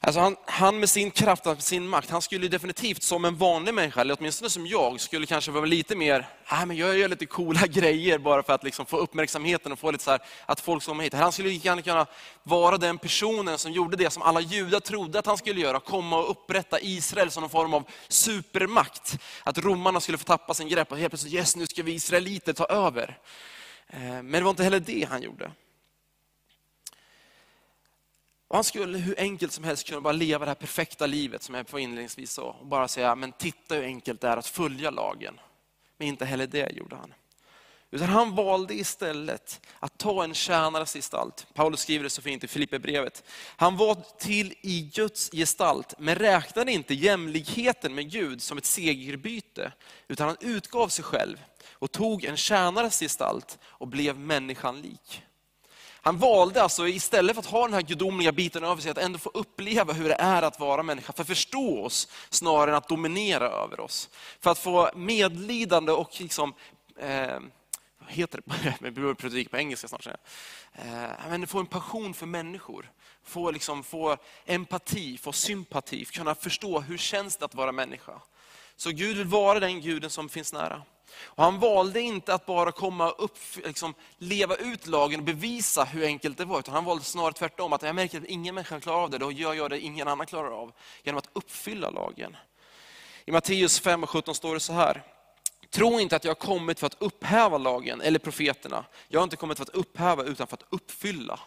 Alltså 0.00 0.20
han, 0.20 0.36
han, 0.44 0.80
med 0.80 0.88
sin 0.88 1.10
kraft, 1.10 1.44
med 1.44 1.62
sin 1.62 1.88
makt, 1.88 2.10
han 2.10 2.22
skulle 2.22 2.48
definitivt 2.48 3.02
som 3.02 3.24
en 3.24 3.36
vanlig 3.36 3.74
människa, 3.74 4.00
eller 4.00 4.16
åtminstone 4.18 4.50
som 4.50 4.66
jag, 4.66 5.00
skulle 5.00 5.26
kanske 5.26 5.50
vara 5.50 5.64
lite 5.64 5.96
mer, 5.96 6.28
ah, 6.46 6.66
men 6.66 6.76
jag 6.76 6.98
gör 6.98 7.08
lite 7.08 7.26
coola 7.26 7.60
grejer 7.66 8.18
bara 8.18 8.42
för 8.42 8.52
att 8.52 8.64
liksom 8.64 8.86
få 8.86 8.96
uppmärksamheten 8.96 9.72
och 9.72 9.78
få 9.78 9.90
lite 9.90 10.04
så 10.04 10.10
här, 10.10 10.20
att 10.46 10.60
folk 10.60 10.82
ska 10.82 10.90
komma 10.90 11.02
hit. 11.02 11.14
Han 11.14 11.32
skulle 11.32 11.50
gärna 11.50 11.82
kunna 11.82 12.06
vara 12.42 12.78
den 12.78 12.98
personen 12.98 13.58
som 13.58 13.72
gjorde 13.72 13.96
det 13.96 14.10
som 14.10 14.22
alla 14.22 14.40
judar 14.40 14.80
trodde 14.80 15.18
att 15.18 15.26
han 15.26 15.38
skulle 15.38 15.60
göra, 15.60 15.80
komma 15.80 16.18
och 16.18 16.30
upprätta 16.30 16.80
Israel 16.80 17.30
som 17.30 17.40
någon 17.40 17.50
form 17.50 17.74
av 17.74 17.84
supermakt. 18.08 19.18
Att 19.44 19.58
romarna 19.58 20.00
skulle 20.00 20.18
få 20.18 20.24
tappa 20.24 20.54
sin 20.54 20.68
grepp 20.68 20.92
och 20.92 20.98
helt 20.98 21.10
plötsligt, 21.10 21.34
yes 21.34 21.56
nu 21.56 21.66
ska 21.66 21.82
vi 21.82 21.92
israeliter 21.92 22.52
ta 22.52 22.64
över. 22.64 23.18
Eh, 23.88 24.00
men 24.00 24.32
det 24.32 24.42
var 24.42 24.50
inte 24.50 24.64
heller 24.64 24.80
det 24.80 25.06
han 25.10 25.22
gjorde. 25.22 25.50
Och 28.48 28.56
han 28.56 28.64
skulle 28.64 28.98
hur 28.98 29.20
enkelt 29.20 29.52
som 29.52 29.64
helst 29.64 29.86
kunna 29.86 30.00
bara 30.00 30.12
leva 30.12 30.44
det 30.44 30.50
här 30.50 30.54
perfekta 30.54 31.06
livet 31.06 31.42
som 31.42 31.54
jag 31.54 31.66
på 31.66 31.78
inledningsvis 31.78 32.32
sa. 32.32 32.56
Och 32.60 32.66
bara 32.66 32.88
säga, 32.88 33.14
men 33.14 33.32
titta 33.32 33.74
hur 33.74 33.84
enkelt 33.84 34.20
det 34.20 34.28
är 34.28 34.36
att 34.36 34.46
följa 34.46 34.90
lagen. 34.90 35.40
Men 35.98 36.08
inte 36.08 36.24
heller 36.24 36.46
det 36.46 36.72
gjorde 36.72 36.96
han. 36.96 37.14
Utan 37.90 38.08
han 38.08 38.34
valde 38.34 38.74
istället 38.74 39.60
att 39.78 39.98
ta 39.98 40.24
en 40.24 40.34
tjänares 40.34 40.92
gestalt. 40.92 41.46
Paulus 41.54 41.80
skriver 41.80 42.04
det 42.04 42.10
så 42.10 42.22
fint 42.22 42.44
i 42.44 42.48
Filipperbrevet. 42.48 43.24
Han 43.56 43.76
var 43.76 43.96
till 44.18 44.54
i 44.60 44.90
Guds 44.94 45.30
gestalt, 45.30 45.94
men 45.98 46.14
räknade 46.14 46.72
inte 46.72 46.94
jämlikheten 46.94 47.94
med 47.94 48.10
Gud 48.10 48.42
som 48.42 48.58
ett 48.58 48.64
segerbyte. 48.64 49.72
Utan 50.08 50.26
han 50.26 50.36
utgav 50.40 50.88
sig 50.88 51.04
själv 51.04 51.44
och 51.72 51.92
tog 51.92 52.24
en 52.24 52.36
tjänares 52.36 53.00
gestalt 53.00 53.58
och 53.64 53.88
blev 53.88 54.18
människan 54.18 54.80
lik. 54.80 55.22
Han 56.06 56.18
valde 56.18 56.62
alltså 56.62 56.88
istället 56.88 57.36
för 57.36 57.42
att 57.42 57.46
ha 57.46 57.64
den 57.64 57.74
här 57.74 57.82
gudomliga 57.82 58.32
biten 58.32 58.64
över 58.64 58.82
sig, 58.82 58.90
att 58.90 58.98
ändå 58.98 59.18
få 59.18 59.30
uppleva 59.34 59.92
hur 59.92 60.08
det 60.08 60.14
är 60.14 60.42
att 60.42 60.60
vara 60.60 60.82
människa, 60.82 61.12
för 61.12 61.22
att 61.22 61.28
förstå 61.28 61.84
oss 61.84 62.08
snarare 62.30 62.70
än 62.70 62.76
att 62.76 62.88
dominera 62.88 63.48
över 63.48 63.80
oss. 63.80 64.10
För 64.40 64.50
att 64.50 64.58
få 64.58 64.90
medlidande 64.94 65.92
och 65.92 66.20
liksom, 66.20 66.54
eh, 66.98 67.40
vad 67.98 68.10
heter 68.10 68.42
det, 68.44 68.74
jag 68.80 68.92
blir 68.92 69.14
predika 69.14 69.50
på 69.50 69.56
engelska 69.56 69.88
snart. 69.88 70.06
Eh, 70.06 71.28
men 71.28 71.46
få 71.46 71.58
en 71.58 71.66
passion 71.66 72.14
för 72.14 72.26
människor, 72.26 72.90
få, 73.24 73.50
liksom, 73.50 73.84
få 73.84 74.16
empati, 74.44 75.18
få 75.18 75.32
sympati, 75.32 76.04
kunna 76.04 76.34
förstå 76.34 76.80
hur 76.80 76.98
känns 76.98 77.36
det 77.36 77.44
att 77.44 77.54
vara 77.54 77.72
människa. 77.72 78.20
Så 78.76 78.90
Gud 78.90 79.16
vill 79.16 79.26
vara 79.26 79.60
den 79.60 79.80
guden 79.80 80.10
som 80.10 80.28
finns 80.28 80.52
nära. 80.52 80.82
Och 81.14 81.44
han 81.44 81.58
valde 81.60 82.00
inte 82.00 82.34
att 82.34 82.46
bara 82.46 82.72
komma 82.72 83.10
upp, 83.10 83.38
liksom, 83.64 83.94
leva 84.18 84.54
ut 84.54 84.86
lagen 84.86 85.20
och 85.20 85.26
bevisa 85.26 85.84
hur 85.84 86.04
enkelt 86.04 86.38
det 86.38 86.44
var, 86.44 86.58
utan 86.58 86.74
han 86.74 86.84
valde 86.84 87.04
snarare 87.04 87.32
tvärtom, 87.32 87.72
att 87.72 87.82
jag 87.82 87.94
märker 87.94 88.18
att 88.18 88.24
ingen 88.24 88.54
människa 88.54 88.80
klarar 88.80 89.02
av 89.02 89.10
det, 89.10 89.18
då 89.18 89.32
gör 89.32 89.54
jag 89.54 89.70
det 89.70 89.80
ingen 89.80 90.08
annan 90.08 90.26
klarar 90.26 90.50
av, 90.50 90.72
genom 91.02 91.18
att 91.18 91.28
uppfylla 91.32 91.90
lagen. 91.90 92.36
I 93.24 93.32
Matteus 93.32 93.80
5 93.80 94.02
och 94.02 94.10
17 94.10 94.34
står 94.34 94.54
det 94.54 94.60
så 94.60 94.72
här, 94.72 95.02
Tro 95.70 96.00
inte 96.00 96.16
att 96.16 96.24
jag 96.24 96.30
har 96.30 96.34
kommit 96.34 96.80
för 96.80 96.86
att 96.86 96.96
upphäva 97.02 97.58
lagen 97.58 98.00
eller 98.00 98.18
profeterna. 98.18 98.84
Jag 99.08 99.20
har 99.20 99.24
inte 99.24 99.36
kommit 99.36 99.58
för 99.58 99.64
att 99.64 99.68
upphäva 99.68 100.24
utan 100.24 100.46
för 100.46 100.56
att 100.56 100.64
uppfylla. 100.70 101.40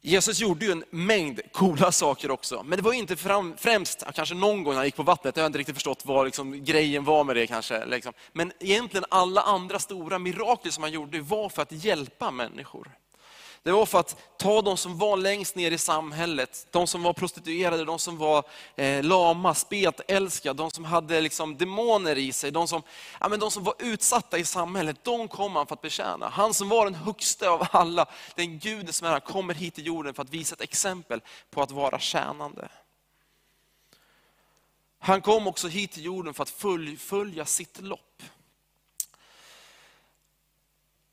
Jesus 0.00 0.40
gjorde 0.40 0.64
ju 0.66 0.72
en 0.72 0.84
mängd 0.90 1.40
coola 1.52 1.92
saker 1.92 2.30
också, 2.30 2.62
men 2.62 2.76
det 2.76 2.82
var 2.82 2.92
inte 2.92 3.16
fram, 3.16 3.54
främst, 3.56 4.04
kanske 4.14 4.34
någon 4.34 4.64
gång 4.64 4.72
när 4.72 4.78
han 4.78 4.84
gick 4.84 4.96
på 4.96 5.02
vattnet, 5.02 5.36
jag 5.36 5.42
har 5.42 5.46
inte 5.46 5.58
riktigt 5.58 5.76
förstått 5.76 6.02
vad 6.04 6.24
liksom, 6.24 6.64
grejen 6.64 7.04
var 7.04 7.24
med 7.24 7.36
det 7.36 7.46
kanske. 7.46 7.86
Liksom. 7.86 8.12
Men 8.32 8.52
egentligen 8.60 9.04
alla 9.08 9.40
andra 9.40 9.78
stora 9.78 10.18
mirakel 10.18 10.72
som 10.72 10.82
han 10.82 10.92
gjorde 10.92 11.20
var 11.20 11.48
för 11.48 11.62
att 11.62 11.72
hjälpa 11.72 12.30
människor. 12.30 12.88
Det 13.68 13.72
var 13.72 13.86
för 13.86 14.00
att 14.00 14.16
ta 14.36 14.62
de 14.62 14.76
som 14.76 14.98
var 14.98 15.16
längst 15.16 15.56
ner 15.56 15.70
i 15.70 15.78
samhället, 15.78 16.66
de 16.70 16.86
som 16.86 17.02
var 17.02 17.12
prostituerade, 17.12 17.84
de 17.84 17.98
som 17.98 18.18
var 18.18 18.44
eh, 18.76 19.04
lama, 19.04 19.54
spetälskade, 19.54 20.56
de 20.56 20.70
som 20.70 20.84
hade 20.84 21.20
liksom 21.20 21.56
demoner 21.56 22.18
i 22.18 22.32
sig, 22.32 22.50
de 22.50 22.68
som, 22.68 22.82
ja, 23.20 23.28
men 23.28 23.40
de 23.40 23.50
som 23.50 23.64
var 23.64 23.74
utsatta 23.78 24.38
i 24.38 24.44
samhället, 24.44 25.04
de 25.04 25.28
kom 25.28 25.56
han 25.56 25.66
för 25.66 25.74
att 25.74 25.80
betjäna. 25.80 26.28
Han 26.28 26.54
som 26.54 26.68
var 26.68 26.84
den 26.84 26.94
högsta 26.94 27.50
av 27.50 27.66
alla, 27.70 28.06
den 28.34 28.58
guden 28.58 28.92
som 28.92 29.06
är 29.06 29.10
här, 29.10 29.20
kommer 29.20 29.54
hit 29.54 29.74
till 29.74 29.86
jorden 29.86 30.14
för 30.14 30.22
att 30.22 30.30
visa 30.30 30.54
ett 30.54 30.60
exempel 30.60 31.20
på 31.50 31.62
att 31.62 31.70
vara 31.70 31.98
tjänande. 31.98 32.68
Han 34.98 35.20
kom 35.20 35.46
också 35.46 35.68
hit 35.68 35.92
till 35.92 36.04
jorden 36.04 36.34
för 36.34 36.42
att 36.42 36.50
fullfölja 36.50 37.44
sitt 37.44 37.80
lopp. 37.80 38.22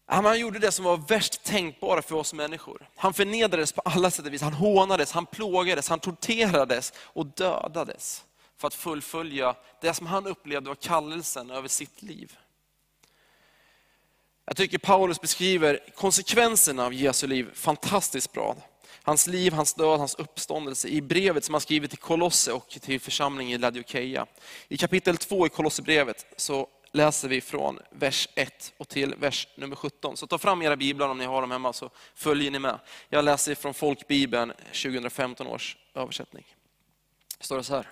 Han 0.08 0.40
gjorde 0.40 0.60
det 0.60 0.72
som 0.72 0.86
var 0.86 0.98
värst 0.98 1.44
tänkbara 1.44 2.02
för 2.02 2.16
oss 2.16 2.34
människor. 2.34 2.90
Han 2.96 3.14
förnedrades 3.14 3.72
på 3.72 3.82
alla 3.82 4.12
sätt 4.12 4.26
och 4.26 4.34
vis. 4.34 4.42
Han 4.42 4.54
hånades, 4.54 5.12
han 5.12 5.26
plågades, 5.26 5.90
han 5.90 6.00
torterades 6.00 6.94
och 6.98 7.26
dödades 7.26 8.24
för 8.58 8.68
att 8.68 8.74
fullfölja 8.74 9.56
det 9.82 9.94
som 9.94 10.08
han 10.08 10.28
upplevde 10.28 10.70
var 10.70 10.76
kallelsen 10.76 11.52
över 11.52 11.68
sitt 11.68 12.02
liv. 12.02 12.38
Jag 14.46 14.58
tycker 14.58 14.78
Paulus 14.78 15.22
beskriver 15.22 15.80
konsekvenserna 15.96 16.86
av 16.86 16.94
Jesu 16.94 17.28
liv 17.28 17.50
fantastiskt 17.54 18.32
bra. 18.32 18.56
Hans 19.04 19.28
liv, 19.28 19.54
hans 19.54 19.74
död, 19.74 20.00
hans 20.00 20.16
uppståndelse 20.16 20.88
i 20.88 21.02
brevet 21.02 21.44
som 21.44 21.54
han 21.54 21.62
skrivit 21.62 21.90
till 21.90 22.00
Kolosse 22.00 22.52
och 22.52 22.70
till 22.70 23.00
församlingen 23.00 23.54
i 23.54 23.58
Ladiokeia. 23.58 24.26
I 24.68 24.78
kapitel 24.78 25.18
2 25.18 25.46
i 25.46 25.50
Kolosserbrevet 25.50 26.26
så 26.38 26.68
läser 26.96 27.28
vi 27.28 27.42
från 27.42 27.80
vers 27.90 28.30
1 28.36 28.74
och 28.78 28.88
till 28.88 29.16
vers 29.16 29.48
nummer 29.56 29.76
17. 29.76 30.18
Så 30.18 30.28
ta 30.28 30.38
fram 30.38 30.62
era 30.62 30.76
biblar 30.76 31.10
om 31.10 31.18
ni 31.18 31.26
har 31.26 31.42
dem 31.42 31.52
hemma 31.52 31.74
så 31.74 31.90
följer 32.16 32.52
ni 32.52 32.60
med. 32.60 32.80
Jag 33.10 33.26
läser 33.26 33.56
från 33.56 33.74
Folkbibeln 33.74 34.54
2015 34.68 35.48
års 35.48 35.78
översättning. 35.94 36.46
Det 37.38 37.44
står 37.44 37.58
det 37.58 37.64
så 37.64 37.76
här. 37.76 37.90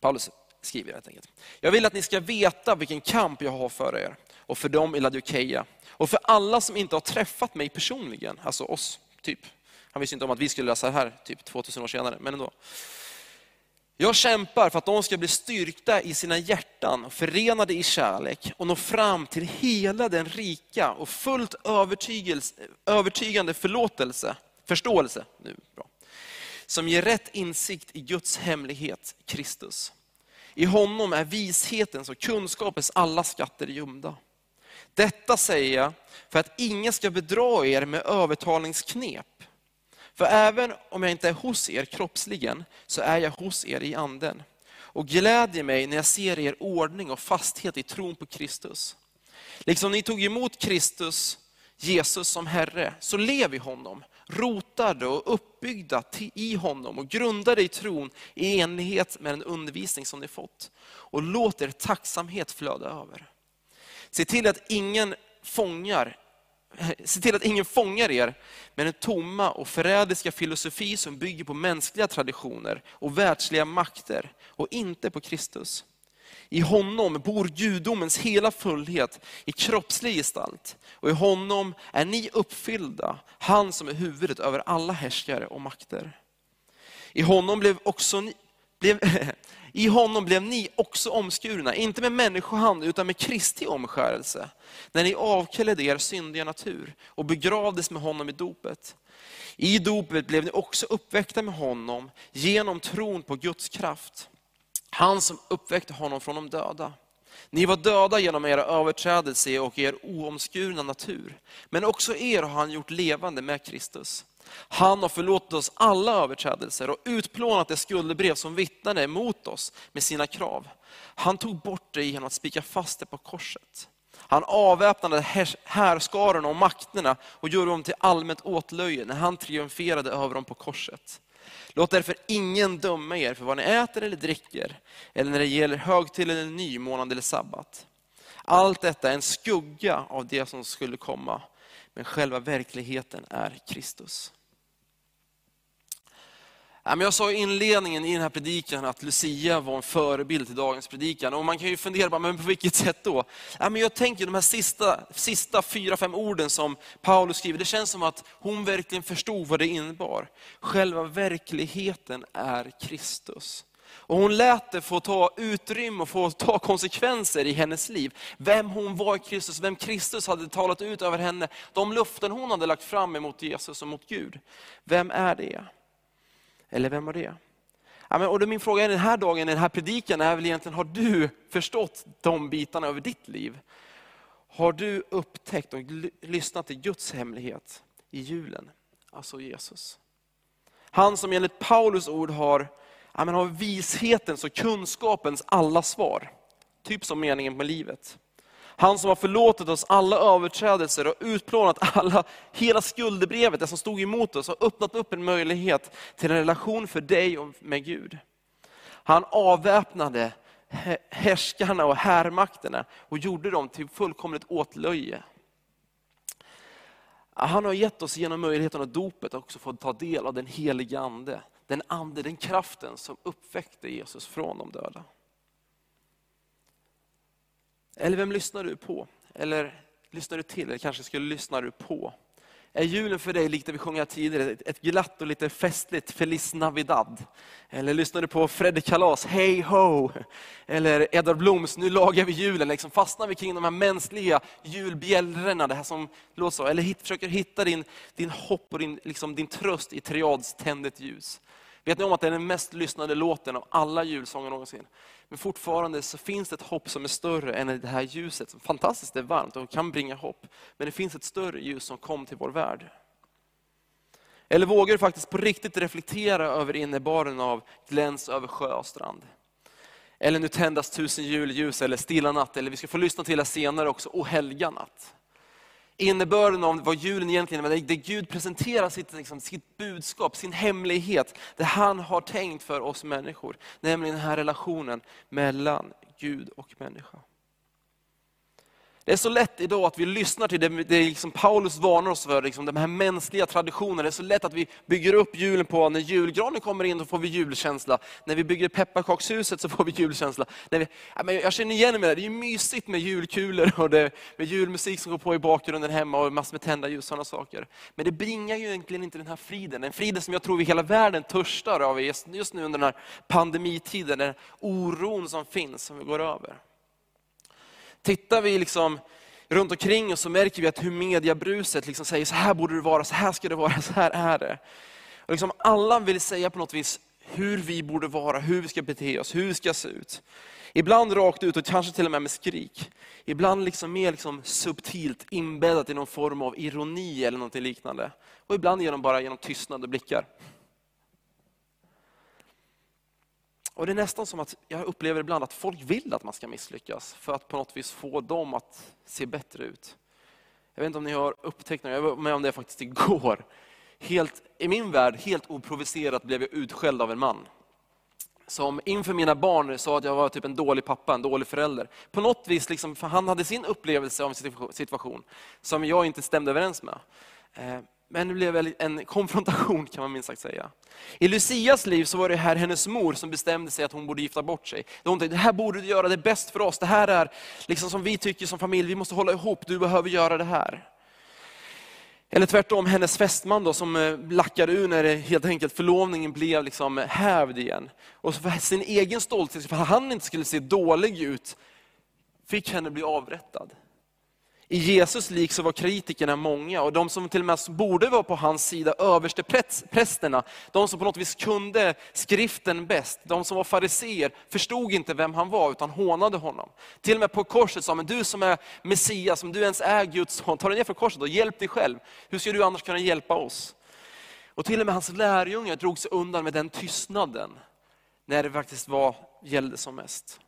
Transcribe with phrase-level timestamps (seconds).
[0.00, 1.32] Paulus skriver helt enkelt.
[1.60, 4.94] Jag vill att ni ska veta vilken kamp jag har för er och för dem
[4.94, 9.40] i Laodikeia och för alla som inte har träffat mig personligen, alltså oss, typ.
[9.90, 12.34] Han visste inte om att vi skulle läsa det här typ 2000 år senare, men
[12.34, 12.50] ändå.
[14.00, 18.66] Jag kämpar för att de ska bli styrkta i sina hjärtan, förenade i kärlek och
[18.66, 21.54] nå fram till hela den rika och fullt
[22.86, 24.36] övertygande förlåtelse,
[24.66, 25.86] förståelse nu, bra,
[26.66, 29.92] som ger rätt insikt i Guds hemlighet, Kristus.
[30.54, 34.16] I honom är vishetens och kunskapens alla skatter gömda.
[34.94, 35.92] Detta säger jag
[36.30, 39.26] för att ingen ska bedra er med övertalningsknep
[40.18, 43.94] för även om jag inte är hos er kroppsligen, så är jag hos er i
[43.94, 44.42] anden.
[44.70, 48.96] och glädjer mig när jag ser er ordning och fasthet i tron på Kristus.
[49.58, 51.38] Liksom ni tog emot Kristus,
[51.76, 56.02] Jesus som Herre, så lev i honom, rotade och uppbyggda
[56.34, 60.70] i honom och grundade i tron i enlighet med den undervisning som ni fått.
[60.86, 63.30] Och låt er tacksamhet flöda över.
[64.10, 66.16] Se till att ingen fångar
[66.76, 68.34] Eh, se till att ingen fångar er
[68.74, 74.68] med den tomma och förrädiska filosofi som bygger på mänskliga traditioner och världsliga makter och
[74.70, 75.84] inte på Kristus.
[76.48, 80.76] I honom bor gudomens hela fullhet i kroppslig gestalt.
[80.92, 86.20] Och i honom är ni uppfyllda, han som är huvudet över alla härskare och makter.
[87.12, 88.34] I honom blev också ni,
[88.78, 88.98] blev,
[89.72, 94.50] I honom blev ni också omskurna, inte med människohand utan med Kristi omskärelse.
[94.92, 98.96] När ni avklädde er syndiga natur och begravdes med honom i dopet.
[99.56, 104.28] I dopet blev ni också uppväckta med honom genom tron på Guds kraft.
[104.90, 106.92] Han som uppväckte honom från de döda.
[107.50, 111.38] Ni var döda genom era överträdelser och er oomskurna natur.
[111.70, 114.24] Men också er har han gjort levande med Kristus.
[114.68, 120.02] Han har förlåtit oss alla överträdelser och utplånat det skuldebrev som vittnade emot oss med
[120.02, 120.68] sina krav.
[120.98, 123.88] Han tog bort det genom att spika fast det på korset.
[124.16, 125.20] Han avväpnade
[125.64, 130.54] härskarorna och makterna och gjorde dem till allmänt åtlöje när han triumferade över dem på
[130.54, 131.20] korset.
[131.68, 134.80] Låt därför ingen döma er för vad ni äter eller dricker,
[135.14, 137.86] eller när det gäller högtid eller nymånad eller sabbat.
[138.44, 141.42] Allt detta är en skugga av det som skulle komma,
[141.94, 144.32] men själva verkligheten är Kristus.
[146.96, 150.88] Jag sa i inledningen i den här predikan att Lucia var en förebild till dagens
[150.88, 151.34] predikan.
[151.34, 153.24] Och man kan ju fundera på, men på vilket sätt då?
[153.58, 158.02] Jag tänker de här sista, sista fyra, fem orden som Paulus skriver, det känns som
[158.02, 160.28] att hon verkligen förstod vad det innebar.
[160.60, 163.64] Själva verkligheten är Kristus.
[163.90, 168.14] Och hon lät det få ta utrymme och få ta konsekvenser i hennes liv.
[168.36, 171.48] Vem hon var i Kristus, vem Kristus hade talat ut över henne.
[171.72, 174.40] De luften hon hade lagt fram emot Jesus och mot Gud.
[174.84, 175.64] Vem är det?
[176.70, 177.34] Eller vem var det?
[178.08, 180.74] Ja, men, och då min fråga den här dagen, den här predikan är väl egentligen,
[180.74, 183.58] har du förstått de bitarna över ditt liv?
[184.48, 185.80] Har du upptäckt och
[186.22, 188.70] lyssnat till Guds hemlighet i julen?
[189.10, 189.98] Alltså Jesus.
[190.90, 192.68] Han som enligt Paulus ord har,
[193.12, 196.32] ja, men har vishetens och kunskapens alla svar.
[196.82, 198.18] Typ som meningen med livet.
[198.80, 204.00] Han som har förlåtit oss alla överträdelser och utplånat alla, hela skuldebrevet, det som stod
[204.00, 208.18] emot oss, har öppnat upp en möjlighet till en relation för dig och med Gud.
[208.84, 210.32] Han avväpnade
[211.10, 215.22] härskarna och härmakterna och gjorde dem till fullkomligt åtlöje.
[217.34, 221.00] Han har gett oss genom möjligheten av dopet också fått ta del av den helige
[221.00, 221.40] Ande.
[221.66, 225.04] Den ande, den kraften som uppväckte Jesus från de döda.
[228.00, 229.06] Eller vem lyssnar du på?
[229.34, 230.68] Eller lyssnar du till?
[230.68, 232.14] Eller kanske skulle lyssna du på?
[232.72, 236.54] Är julen för dig, likt det vi sjöng tidigare, ett glatt och lite festligt Feliz
[236.54, 237.24] Navidad?
[237.70, 240.10] Eller lyssnar du på Fredrik Kalas, Hey Ho?
[240.66, 242.68] Eller Edvard Bloms, Nu lagar vi julen.
[242.68, 246.66] Liksom fastnar vi kring de här mänskliga julbjällrorna, det här som låter så.
[246.66, 251.00] Eller hit, försöker hitta din, din hopp och din, liksom, din tröst i triads tändet
[251.00, 251.40] ljus.
[251.88, 254.86] Vet ni om att det är den mest lyssnade låten av alla julsånger någonsin?
[255.28, 258.54] Men fortfarande så finns det ett hopp som är större än det här ljuset.
[258.62, 260.46] Fantastiskt, det är varmt och kan bringa hopp.
[260.76, 262.90] Men det finns ett större ljus som kom till vår värld.
[264.48, 269.22] Eller vågar du faktiskt på riktigt reflektera över innebaren av gläns över sjö och strand?
[270.18, 273.44] Eller nu tändas tusen julljus, eller stilla natt, eller vi ska få lyssna till det
[273.44, 275.14] senare också, och helga natt
[275.98, 281.38] innebörden av vad julen egentligen är, där Gud presenterar sitt, liksom, sitt budskap, sin hemlighet,
[281.56, 283.56] det han har tänkt för oss människor.
[283.80, 287.18] Nämligen den här relationen mellan Gud och människa.
[289.08, 292.26] Det är så lätt idag att vi lyssnar till det, det liksom Paulus varnar oss
[292.26, 294.02] för, liksom de här mänskliga traditionerna.
[294.02, 297.04] Det är så lätt att vi bygger upp julen på, när julgranen kommer in så
[297.04, 297.98] får vi julkänsla.
[298.26, 300.44] När vi bygger pepparkakshuset så får vi julkänsla.
[300.70, 300.86] När
[301.24, 305.00] vi, jag känner igen mig det, det är mysigt med julkulor och det, med julmusik
[305.00, 307.66] som går på i bakgrunden hemma och massor med tända ljus och sådana saker.
[307.94, 310.64] Men det bringar ju egentligen inte den här friden, den friden som jag tror vi
[310.64, 312.96] hela världen törstar av just nu under den här
[313.28, 316.67] pandemitiden, den oron som finns, som vi går över.
[318.02, 319.00] Tittar vi liksom
[319.48, 322.80] runt omkring oss så märker vi att hur mediabruset liksom säger, så här borde det
[322.80, 324.58] vara, så här ska det vara, så här är det.
[325.18, 328.82] Och liksom alla vill säga på något vis hur vi borde vara, hur vi ska
[328.82, 330.22] bete oss, hur vi ska se ut.
[330.72, 332.90] Ibland rakt ut och kanske till och med med skrik.
[333.24, 338.10] Ibland liksom mer liksom subtilt inbäddat i någon form av ironi eller något liknande.
[338.46, 340.24] Och ibland genom bara genom tystnad och blickar.
[343.78, 346.48] Och Det är nästan som att jag upplever ibland att folk vill att man ska
[346.48, 349.96] misslyckas för att på något vis få dem att se bättre ut.
[350.74, 353.44] Jag vet inte om ni har upptäckt det, jag var med om det faktiskt igår.
[353.98, 357.36] Helt, I min värld, helt oprovocerat blev jag utskälld av en man.
[358.46, 361.88] Som inför mina barn sa att jag var typ en dålig pappa, en dålig förälder.
[362.10, 365.22] På något vis, liksom, för han hade sin upplevelse av en situation
[365.60, 366.98] som jag inte stämde överens med.
[367.54, 367.80] Eh,
[368.10, 370.70] men det blev en konfrontation kan man minst sagt säga.
[371.18, 374.22] I Lucias liv så var det här hennes mor som bestämde sig att hon borde
[374.22, 374.84] gifta bort sig.
[375.04, 376.78] Hon tänkte, det här borde du göra, det är bäst för oss.
[376.78, 377.30] Det här är
[377.66, 380.88] liksom som vi tycker som familj, vi måste hålla ihop, du behöver göra det här.
[382.30, 386.98] Eller tvärtom, hennes fästman då, som eh, lackade ur när helt enkelt förlovningen blev liksom
[387.08, 387.90] hävd igen.
[388.12, 391.56] Och för sin egen stolthet, för att han inte skulle se dålig ut,
[392.46, 393.70] fick henne bli avrättad.
[394.70, 398.22] I Jesus lik så var kritikerna många och de som till och med borde vara
[398.22, 399.42] på hans sida, överste
[399.90, 405.14] prästerna, de som på något vis kunde skriften bäst, de som var fariseer, förstod inte
[405.14, 406.68] vem han var utan hånade honom.
[407.00, 410.04] Till och med på korset sa men du som är Messias, som du ens är
[410.04, 411.98] Guds son, ta dig ner från korset och hjälp dig själv.
[412.28, 413.74] Hur ska du annars kunna hjälpa oss?
[414.54, 417.50] Och till och med hans lärjungar drog sig undan med den tystnaden,
[418.26, 420.40] när det faktiskt var, gällde som mest.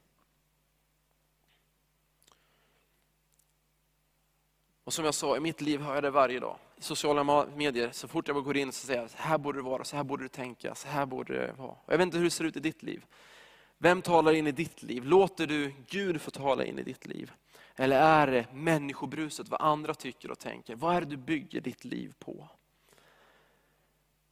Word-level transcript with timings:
Och 4.90 4.94
som 4.94 5.04
jag 5.04 5.14
sa, 5.14 5.36
i 5.36 5.40
mitt 5.40 5.60
liv 5.60 5.80
hör 5.80 5.94
jag 5.94 6.02
det 6.02 6.10
varje 6.10 6.40
dag. 6.40 6.56
I 6.76 6.82
sociala 6.82 7.46
medier, 7.56 7.90
så 7.92 8.08
fort 8.08 8.28
jag 8.28 8.44
går 8.44 8.56
in 8.56 8.72
så 8.72 8.86
säger 8.86 9.00
jag, 9.00 9.10
så 9.10 9.16
här 9.18 9.38
borde 9.38 9.58
det 9.58 9.62
vara, 9.62 9.84
så 9.84 9.96
här 9.96 10.04
borde 10.04 10.24
du 10.24 10.28
tänka, 10.28 10.74
så 10.74 10.88
här 10.88 11.06
borde 11.06 11.32
det 11.32 11.52
vara. 11.58 11.76
jag 11.86 11.98
vet 11.98 12.04
inte 12.04 12.16
hur 12.16 12.24
det 12.24 12.30
ser 12.30 12.44
ut 12.44 12.56
i 12.56 12.60
ditt 12.60 12.82
liv. 12.82 13.04
Vem 13.78 14.02
talar 14.02 14.32
in 14.32 14.46
i 14.46 14.52
ditt 14.52 14.82
liv? 14.82 15.04
Låter 15.04 15.46
du 15.46 15.72
Gud 15.88 16.20
få 16.20 16.30
tala 16.30 16.64
in 16.64 16.78
i 16.78 16.82
ditt 16.82 17.06
liv? 17.06 17.32
Eller 17.76 18.00
är 18.00 18.26
det 18.26 18.46
människobruset, 18.52 19.48
vad 19.48 19.60
andra 19.60 19.94
tycker 19.94 20.30
och 20.30 20.38
tänker? 20.38 20.74
Vad 20.74 20.96
är 20.96 21.00
det 21.00 21.06
du 21.06 21.16
bygger 21.16 21.60
ditt 21.60 21.84
liv 21.84 22.14
på? 22.18 22.48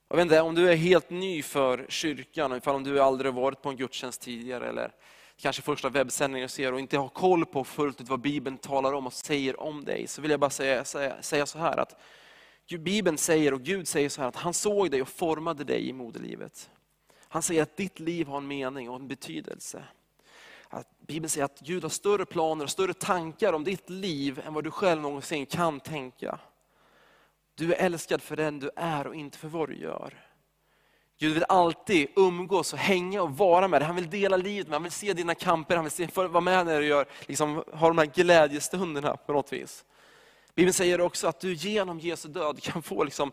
Jag 0.08 0.16
vet 0.16 0.22
inte, 0.22 0.40
om 0.40 0.54
du 0.54 0.70
är 0.70 0.76
helt 0.76 1.10
ny 1.10 1.42
för 1.42 1.86
kyrkan, 1.88 2.56
ifall 2.56 2.74
om 2.74 2.84
du 2.84 3.00
aldrig 3.00 3.34
varit 3.34 3.62
på 3.62 3.68
en 3.68 3.76
gudstjänst 3.76 4.20
tidigare, 4.20 4.68
eller 4.68 4.92
kanske 5.40 5.62
första 5.62 5.88
webbsändningen 5.88 6.45
du 6.47 6.52
ser 6.52 6.73
och 6.73 6.80
inte 6.80 6.99
har 6.99 7.09
koll 7.09 7.47
på 7.47 7.64
fullt 7.64 8.00
ut 8.00 8.09
vad 8.09 8.21
Bibeln 8.21 8.59
talar 8.59 8.92
om 8.92 9.07
och 9.07 9.12
säger 9.12 9.61
om 9.61 9.85
dig, 9.85 10.07
så 10.07 10.23
vill 10.23 10.30
jag 10.30 10.40
bara 10.40 10.50
säga, 10.50 10.85
säga, 10.85 11.23
säga 11.23 11.47
så 11.47 11.59
här 11.59 11.76
att 11.76 12.00
Bibeln 12.78 13.18
säger 13.18 13.54
och 13.54 13.62
Gud 13.62 13.88
säger 13.88 14.09
så 14.09 14.21
här 14.21 14.28
att 14.28 14.37
han 14.37 14.54
såg 14.54 14.90
dig 14.90 15.02
och 15.02 15.09
formade 15.09 15.64
dig 15.64 15.88
i 15.88 15.92
moderlivet. 15.92 16.71
Han 17.28 17.42
säger 17.42 17.62
att 17.62 17.76
ditt 17.76 18.00
liv 18.00 18.26
har 18.26 18.37
en 18.37 18.47
mening 18.47 18.90
och 18.90 18.97
en 18.97 19.09
betydelse. 19.09 19.85
Att 20.68 20.99
Bibeln 21.07 21.28
säger 21.28 21.45
att 21.45 21.61
Gud 21.61 21.83
har 21.83 21.90
större 21.90 22.26
planer 22.26 22.64
och 22.64 22.71
större 22.71 22.95
tankar 22.95 23.52
om 23.52 23.64
ditt 23.64 23.90
liv 23.90 24.42
än 24.45 24.54
vad 24.54 24.64
du 24.64 24.71
själv 24.71 25.00
någonsin 25.00 25.47
kan 25.47 25.80
tänka. 25.80 26.38
Du 27.54 27.75
är 27.75 27.85
älskad 27.85 28.23
för 28.23 28.37
den 28.37 28.61
du 28.61 28.71
är 28.76 29.07
och 29.07 29.14
inte 29.14 29.38
för 29.38 29.49
vad 29.49 29.68
du 29.68 29.76
gör. 29.76 30.27
Gud 31.20 31.35
vill 31.35 31.44
alltid 31.48 32.09
umgås 32.16 32.72
och 32.72 32.78
hänga 32.78 33.22
och 33.22 33.37
vara 33.37 33.68
med 33.68 33.81
dig. 33.81 33.87
Han 33.87 33.96
vill 33.96 34.11
dela 34.11 34.37
livet 34.37 34.66
med 34.66 34.72
dig, 34.72 34.74
han 34.74 34.83
vill 34.83 34.92
se 34.92 35.12
dina 35.12 35.35
kamper, 35.35 35.74
han 35.76 35.85
vill 35.85 35.92
se, 35.92 36.09
vara 36.14 36.40
med 36.40 36.66
när 36.66 36.81
du 36.81 36.87
gör, 36.87 37.07
liksom, 37.20 37.64
har 37.72 37.88
de 37.88 37.98
här 37.98 38.07
glädjestunderna 38.07 39.16
på 39.16 39.33
något 39.33 39.52
vis. 39.52 39.85
Bibeln 40.54 40.72
säger 40.72 41.00
också 41.00 41.28
att 41.28 41.40
du 41.40 41.54
genom 41.54 41.98
Jesu 42.00 42.28
död 42.28 42.62
kan 42.62 42.83
få, 42.83 43.04
liksom, 43.04 43.33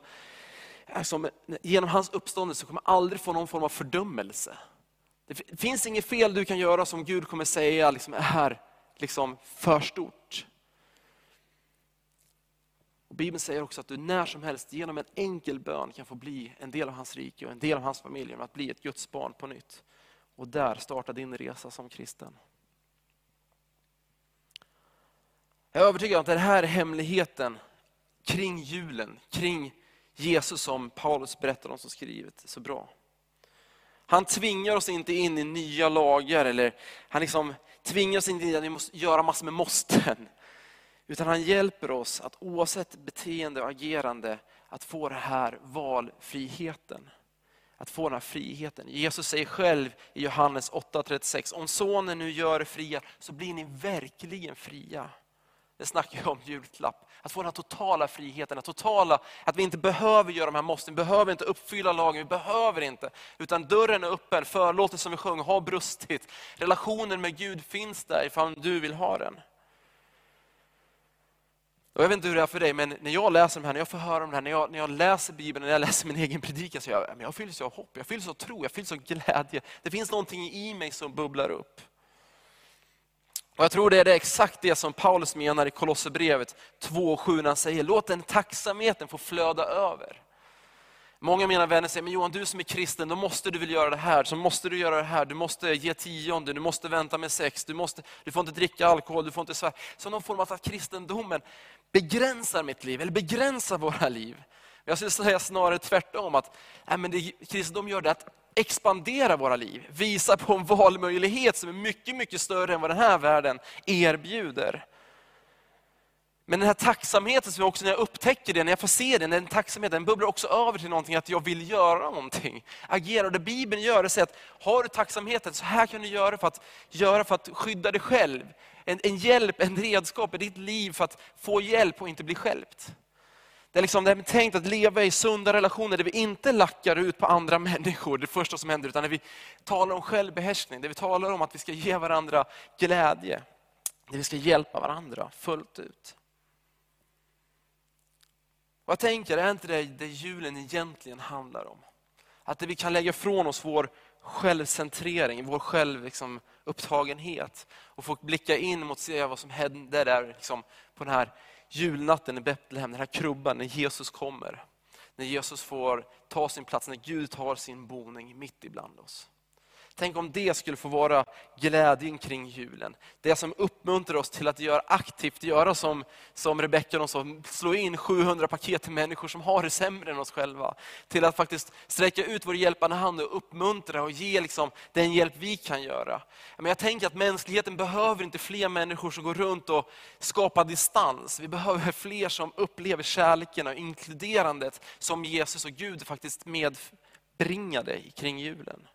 alltså, 0.94 1.30
genom 1.62 1.90
hans 1.90 2.10
uppståndelse 2.10 2.66
kommer 2.66 2.82
aldrig 2.86 3.22
få 3.22 3.34
någon 3.34 3.48
form 3.48 3.64
av 3.64 3.70
fördömelse. 3.70 4.58
Det 5.28 5.60
finns 5.60 5.86
inget 5.86 6.06
fel 6.06 6.34
du 6.34 6.46
kan 6.46 6.58
göra 6.58 6.86
som 6.86 7.04
Gud 7.04 7.28
kommer 7.28 7.46
säga 7.46 7.92
liksom, 7.92 8.14
är 8.14 8.62
liksom, 8.98 9.38
för 9.56 9.80
stort. 9.80 10.25
Bibeln 13.16 13.40
säger 13.40 13.62
också 13.62 13.82
att 13.82 13.88
du 13.88 13.98
när 13.98 14.26
som 14.26 14.44
helst 14.44 14.74
genom 14.74 14.98
en 14.98 15.06
enkel 15.16 15.60
bön 15.60 15.92
kan 15.92 16.06
få 16.06 16.16
bli 16.16 16.54
en 16.58 16.72
del 16.72 16.88
av 16.88 16.94
hans 16.94 17.16
rike 17.16 17.46
och 17.46 17.52
en 17.52 17.60
del 17.60 17.78
av 17.78 17.84
hans 17.84 18.02
familj, 18.02 18.30
genom 18.30 18.46
att 18.46 18.54
bli 18.54 18.70
ett 18.70 18.82
Guds 18.82 19.12
barn 19.12 19.34
på 19.34 19.48
nytt. 19.48 19.84
Och 20.36 20.48
där 20.48 20.76
startar 20.76 21.14
din 21.14 21.38
resa 21.38 21.72
som 21.72 21.90
kristen. 21.90 22.38
Jag 25.72 25.84
är 25.84 25.88
övertygad 25.88 26.18
om 26.18 26.20
att 26.20 26.26
det 26.26 26.38
här 26.38 26.64
är 26.64 26.68
hemligheten 26.68 27.58
kring 28.24 28.60
julen, 28.60 29.20
kring 29.30 29.74
Jesus 30.16 30.62
som 30.62 30.90
Paulus 30.90 31.40
berättar 31.40 31.70
om 31.70 31.78
som 31.78 31.90
skrivit 31.90 32.44
så 32.46 32.60
bra. 32.60 32.90
Han 34.06 34.26
tvingar 34.26 34.76
oss 34.76 34.90
inte 34.90 35.14
in 35.14 35.38
i 35.38 35.44
nya 35.44 35.90
lagar, 35.90 36.46
eller 36.46 36.76
han 37.10 37.22
liksom 37.22 37.54
tvingar 37.84 38.18
oss 38.18 38.28
inte 38.28 38.46
in 38.46 38.52
i 38.52 38.56
att 38.56 38.64
vi 38.64 38.70
måste 38.70 38.98
göra 38.98 39.24
massor 39.24 39.46
med 39.46 39.54
måsten. 39.54 40.30
Utan 41.08 41.28
han 41.28 41.42
hjälper 41.42 41.92
oss 41.92 42.22
att 42.22 42.36
oavsett 42.40 42.98
beteende 42.98 43.62
och 43.62 43.70
agerande, 43.70 44.40
att 44.70 44.84
få 44.84 45.10
den 45.10 45.18
här 45.18 45.60
valfriheten. 45.62 47.10
Att 47.78 47.90
få 47.90 48.04
den 48.04 48.14
här 48.14 48.20
friheten. 48.20 48.86
Jesus 48.90 49.28
säger 49.28 49.46
själv 49.46 49.96
i 50.14 50.24
Johannes 50.24 50.72
8.36, 50.72 51.54
om 51.54 51.68
sonen 51.68 52.18
nu 52.18 52.32
gör 52.32 52.60
er 52.60 52.66
fria 52.66 53.02
så 53.20 53.34
blir 53.34 53.54
ni 53.54 53.64
verkligen 53.64 54.56
fria. 54.56 55.10
Det 55.78 55.86
snackar 55.86 56.20
jag 56.20 56.28
om 56.28 56.40
julklapp. 56.46 57.10
Att 57.22 57.32
få 57.32 57.40
den 57.40 57.46
här 57.46 57.52
totala 57.52 58.08
friheten, 58.08 58.58
att, 58.58 58.66
totala, 58.66 59.20
att 59.44 59.56
vi 59.56 59.64
inte 59.64 59.78
behöver 59.78 60.32
göra 60.32 60.46
de 60.46 60.56
här 60.56 60.62
måsten, 60.62 60.96
vi 60.96 61.04
behöver 61.04 61.32
inte 61.32 61.46
uppfylla 61.46 61.92
lagen, 61.92 62.18
vi 62.18 62.30
behöver 62.30 62.82
inte. 62.82 63.10
Utan 63.38 63.64
dörren 63.64 64.04
är 64.04 64.08
öppen, 64.08 64.46
förlåtelsen 64.46 65.04
som 65.04 65.12
vi 65.12 65.18
sjöng 65.18 65.40
har 65.40 65.62
brustit. 65.62 66.32
Relationen 66.56 67.22
med 67.22 67.38
Gud 67.38 67.66
finns 67.66 68.04
där 68.04 68.26
ifall 68.26 68.54
du 68.54 68.80
vill 68.80 68.94
ha 68.94 69.18
den. 69.18 69.40
Och 71.96 72.04
jag 72.04 72.10
vet 72.10 72.16
inte 72.16 72.28
hur 72.28 72.36
det 72.36 72.42
är 72.42 72.48
för 72.48 72.60
dig, 72.60 72.74
men 72.74 72.96
när 73.02 73.12
jag 73.12 73.34
läser 73.34 73.62
de 73.62 73.66
här, 73.66 73.74
när 73.74 73.80
jag 73.80 73.88
får 73.88 73.98
höra 73.98 74.24
om 74.24 74.30
det 74.30 74.36
här, 74.36 74.42
när 74.42 74.52
jag, 74.52 74.72
när 74.72 74.80
jag 74.80 74.90
läser 74.90 75.34
Bibeln, 75.34 75.66
när 75.66 75.72
jag 75.72 75.82
läser 75.82 76.08
min 76.08 76.16
egen 76.16 76.42
predikan, 76.42 76.82
så 76.82 76.92
jag, 76.92 77.08
jag 77.20 77.36
fylls 77.36 77.62
av 77.62 77.74
hopp, 77.74 77.90
jag 77.94 78.06
fylls 78.06 78.28
av 78.28 78.34
tro, 78.34 78.64
jag 78.64 78.72
fylls 78.72 78.92
av 78.92 78.98
glädje. 78.98 79.62
Det 79.82 79.92
finns 79.92 80.12
någonting 80.12 80.52
i 80.52 80.74
mig 80.74 80.92
som 80.92 81.16
bubblar 81.16 81.50
upp. 81.50 81.82
Och 83.58 83.64
jag 83.64 83.72
tror 83.72 83.90
det 83.90 84.00
är 84.00 84.06
det 84.06 84.14
exakt 84.14 84.62
det 84.62 84.76
som 84.76 84.94
Paulus 84.94 85.36
menar 85.36 85.66
i 85.66 85.72
Kolosserbrevet 85.72 86.56
2.7 86.82 87.36
när 87.36 87.44
han 87.44 87.56
säger, 87.56 87.84
låt 87.84 88.08
den 88.08 88.22
tacksamheten 88.22 89.08
få 89.08 89.18
flöda 89.18 89.64
över. 89.64 90.22
Många 91.26 91.44
av 91.44 91.50
mina 91.50 91.66
vänner 91.66 91.88
säger, 91.88 92.04
men 92.04 92.14
Johan 92.14 92.32
du 92.32 92.46
som 92.46 92.60
är 92.60 92.64
kristen, 92.64 93.08
då 93.08 93.16
måste 93.16 93.52
du 93.52 93.60
väl 93.60 93.72
göra 93.72 93.90
det 93.90 93.96
här, 93.96 94.24
så 94.24 94.36
måste 94.36 94.70
du 94.70 94.78
göra 94.78 94.96
det 94.96 95.04
här, 95.04 95.26
du 95.26 95.36
måste 95.36 95.74
ge 95.74 95.94
tionde, 95.94 96.54
du 96.54 96.60
måste 96.60 96.88
vänta 96.88 97.18
med 97.18 97.32
sex, 97.32 97.66
du, 97.66 97.74
måste, 97.74 98.02
du 98.24 98.32
får 98.32 98.40
inte 98.40 98.52
dricka 98.52 98.88
alkohol, 98.88 99.26
du 99.26 99.32
får 99.32 99.42
inte 99.42 99.54
svära. 99.54 99.74
Så 99.98 100.10
någon 100.10 100.22
form 100.22 100.40
av 100.40 100.54
att 100.54 100.62
kristendomen 100.62 101.42
begränsar 101.94 102.64
mitt 102.64 102.84
liv, 102.84 103.02
eller 103.02 103.12
begränsar 103.12 103.78
våra 103.78 104.10
liv. 104.10 104.44
Jag 104.86 104.98
skulle 104.98 105.12
säga 105.12 105.40
snarare 105.40 105.80
tvärtom, 105.80 106.36
att 106.36 106.58
nej, 106.88 106.98
men 106.98 107.12
det, 107.12 107.32
kristendom 107.50 107.90
gör 107.90 108.02
det 108.02 108.12
att 108.12 108.26
expandera 108.56 109.38
våra 109.38 109.56
liv, 109.56 109.88
visa 109.90 110.38
på 110.38 110.54
en 110.54 110.66
valmöjlighet 110.66 111.58
som 111.58 111.70
är 111.70 111.74
mycket, 111.74 112.16
mycket 112.16 112.42
större 112.42 112.74
än 112.74 112.82
vad 112.82 112.90
den 112.90 112.98
här 112.98 113.18
världen 113.18 113.60
erbjuder. 113.86 114.86
Men 116.48 116.60
den 116.60 116.68
här 116.68 116.74
tacksamheten 116.74 117.52
som 117.52 117.62
jag 117.62 117.68
också 117.68 117.86
när 117.86 117.92
jag 117.92 118.00
upptäcker 118.00 118.54
det, 118.54 118.64
när 118.64 118.72
jag 118.72 118.80
får 118.80 118.88
se 118.88 119.18
det, 119.18 119.28
den 119.28 119.48
tacksamheten 119.48 119.96
den 119.96 120.06
bubblar 120.06 120.28
också 120.28 120.48
över 120.48 120.80
till 120.80 120.90
någonting, 120.90 121.16
att 121.16 121.30
jag 121.30 121.44
vill 121.44 121.70
göra 121.70 122.10
någonting. 122.10 122.64
Agera. 122.88 123.28
Och 123.28 123.34
det 123.34 123.40
Bibeln 123.40 123.82
gör 123.82 124.04
det 124.04 124.18
är 124.18 124.24
att, 124.24 124.36
har 124.62 124.84
du 124.84 124.90
tacksamheten, 124.90 125.54
så 125.54 125.66
här 125.66 125.88
kan 125.88 126.02
du 126.02 126.08
göra 126.08 126.38
för 126.38 126.48
att, 126.48 126.62
göra 126.90 127.24
för 127.24 127.36
att 127.36 127.50
skydda 127.54 127.92
dig 127.92 128.02
själv. 128.02 128.54
En, 128.86 129.00
en 129.04 129.18
hjälp, 129.18 129.62
en 129.62 129.76
redskap 129.76 130.36
i 130.36 130.38
ditt 130.38 130.58
liv 130.58 130.92
för 130.92 131.04
att 131.04 131.22
få 131.38 131.62
hjälp 131.62 132.02
och 132.02 132.10
inte 132.10 132.24
bli 132.24 132.36
skälpt. 132.36 132.96
Det 133.72 133.80
är, 133.80 133.82
liksom, 133.82 134.04
det 134.04 134.12
är 134.12 134.22
tänkt 134.22 134.56
att 134.56 134.68
leva 134.68 135.04
i 135.04 135.12
sunda 135.12 135.54
relationer 135.54 135.98
där 135.98 136.04
vi 136.04 136.12
inte 136.12 136.52
lackar 136.52 136.96
ut 136.96 137.18
på 137.18 137.26
andra 137.26 137.60
människor, 137.60 138.18
det 138.18 138.28
första 138.28 138.58
som 138.58 138.70
händer, 138.70 138.90
utan 138.90 139.04
där 139.04 139.10
vi 139.10 139.20
talar 139.64 139.96
om 139.96 140.02
självbehärskning, 140.02 140.82
där 140.82 140.90
vi 140.90 140.96
talar 140.96 141.32
om 141.32 141.42
att 141.42 141.56
vi 141.56 141.60
ska 141.60 141.72
ge 141.72 141.98
varandra 141.98 142.46
glädje. 142.80 143.42
Där 144.10 144.18
vi 144.18 144.24
ska 144.24 144.36
hjälpa 144.36 144.80
varandra 144.80 145.30
fullt 145.38 145.80
ut. 145.80 146.16
Och 148.86 148.92
jag 148.92 149.00
tänker, 149.00 149.38
är 149.38 149.52
inte 149.52 149.68
det 149.68 149.84
det 149.84 150.08
julen 150.08 150.58
egentligen 150.58 151.20
handlar 151.20 151.66
om? 151.66 151.78
Att 152.44 152.62
vi 152.62 152.76
kan 152.76 152.94
lägga 152.94 153.10
ifrån 153.10 153.48
oss 153.48 153.66
vår 153.66 153.90
självcentrering, 154.22 155.46
vår 155.46 155.60
självupptagenhet. 155.60 157.46
Liksom, 157.46 157.70
och 157.72 158.06
få 158.06 158.18
blicka 158.22 158.58
in 158.58 158.86
mot 158.86 159.00
se 159.00 159.26
vad 159.26 159.40
som 159.40 159.50
hände 159.50 160.04
där 160.04 160.28
liksom, 160.28 160.64
på 160.96 161.04
den 161.04 161.14
här 161.14 161.34
julnatten 161.70 162.38
i 162.38 162.42
Betlehem, 162.42 162.92
den 162.92 163.00
här 163.00 163.06
krubban, 163.06 163.58
när 163.58 163.66
Jesus 163.66 164.10
kommer. 164.10 164.66
När 165.16 165.26
Jesus 165.26 165.62
får 165.62 166.08
ta 166.28 166.50
sin 166.50 166.66
plats, 166.66 166.88
när 166.88 166.96
Gud 166.96 167.32
tar 167.32 167.56
sin 167.56 167.88
boning 167.88 168.40
mitt 168.40 168.64
ibland 168.64 169.00
oss. 169.00 169.30
Tänk 169.98 170.18
om 170.18 170.32
det 170.32 170.58
skulle 170.58 170.78
få 170.78 170.90
vara 170.90 171.26
glädjen 171.60 172.18
kring 172.18 172.48
julen. 172.48 172.96
Det 173.22 173.36
som 173.36 173.54
uppmuntrar 173.58 174.18
oss 174.18 174.30
till 174.30 174.48
att 174.48 174.60
göra 174.60 174.82
aktivt, 174.88 175.44
göra 175.44 175.76
som, 175.76 176.04
som 176.34 176.62
Rebecka 176.62 177.08
sa, 177.08 177.26
slå 177.46 177.74
in 177.74 177.98
700 177.98 178.48
paket 178.48 178.82
till 178.82 178.92
människor 178.92 179.28
som 179.28 179.42
har 179.42 179.64
det 179.64 179.70
sämre 179.70 180.12
än 180.12 180.20
oss 180.20 180.32
själva. 180.32 180.74
Till 181.08 181.26
att 181.26 181.36
faktiskt 181.36 181.72
sträcka 181.88 182.26
ut 182.26 182.46
vår 182.46 182.56
hjälpande 182.56 182.96
hand 182.96 183.22
och 183.22 183.38
uppmuntra 183.38 184.04
och 184.04 184.12
ge 184.12 184.42
liksom 184.42 184.72
den 184.94 185.14
hjälp 185.14 185.34
vi 185.38 185.58
kan 185.58 185.84
göra. 185.84 186.22
Men 186.58 186.66
jag 186.66 186.78
tänker 186.78 187.08
att 187.08 187.16
mänskligheten 187.16 187.78
behöver 187.78 188.24
inte 188.24 188.38
fler 188.38 188.70
människor 188.70 189.12
som 189.12 189.24
går 189.24 189.34
runt 189.34 189.70
och 189.70 189.90
skapar 190.20 190.66
distans. 190.66 191.40
Vi 191.40 191.48
behöver 191.48 191.92
fler 191.92 192.30
som 192.30 192.54
upplever 192.58 193.04
kärleken 193.04 193.68
och 193.68 193.74
inkluderandet 193.74 194.82
som 195.00 195.26
Jesus 195.26 195.66
och 195.66 195.72
Gud 195.72 196.08
faktiskt 196.08 196.46
medbringade 196.46 198.02
kring 198.16 198.40
julen. 198.40 198.88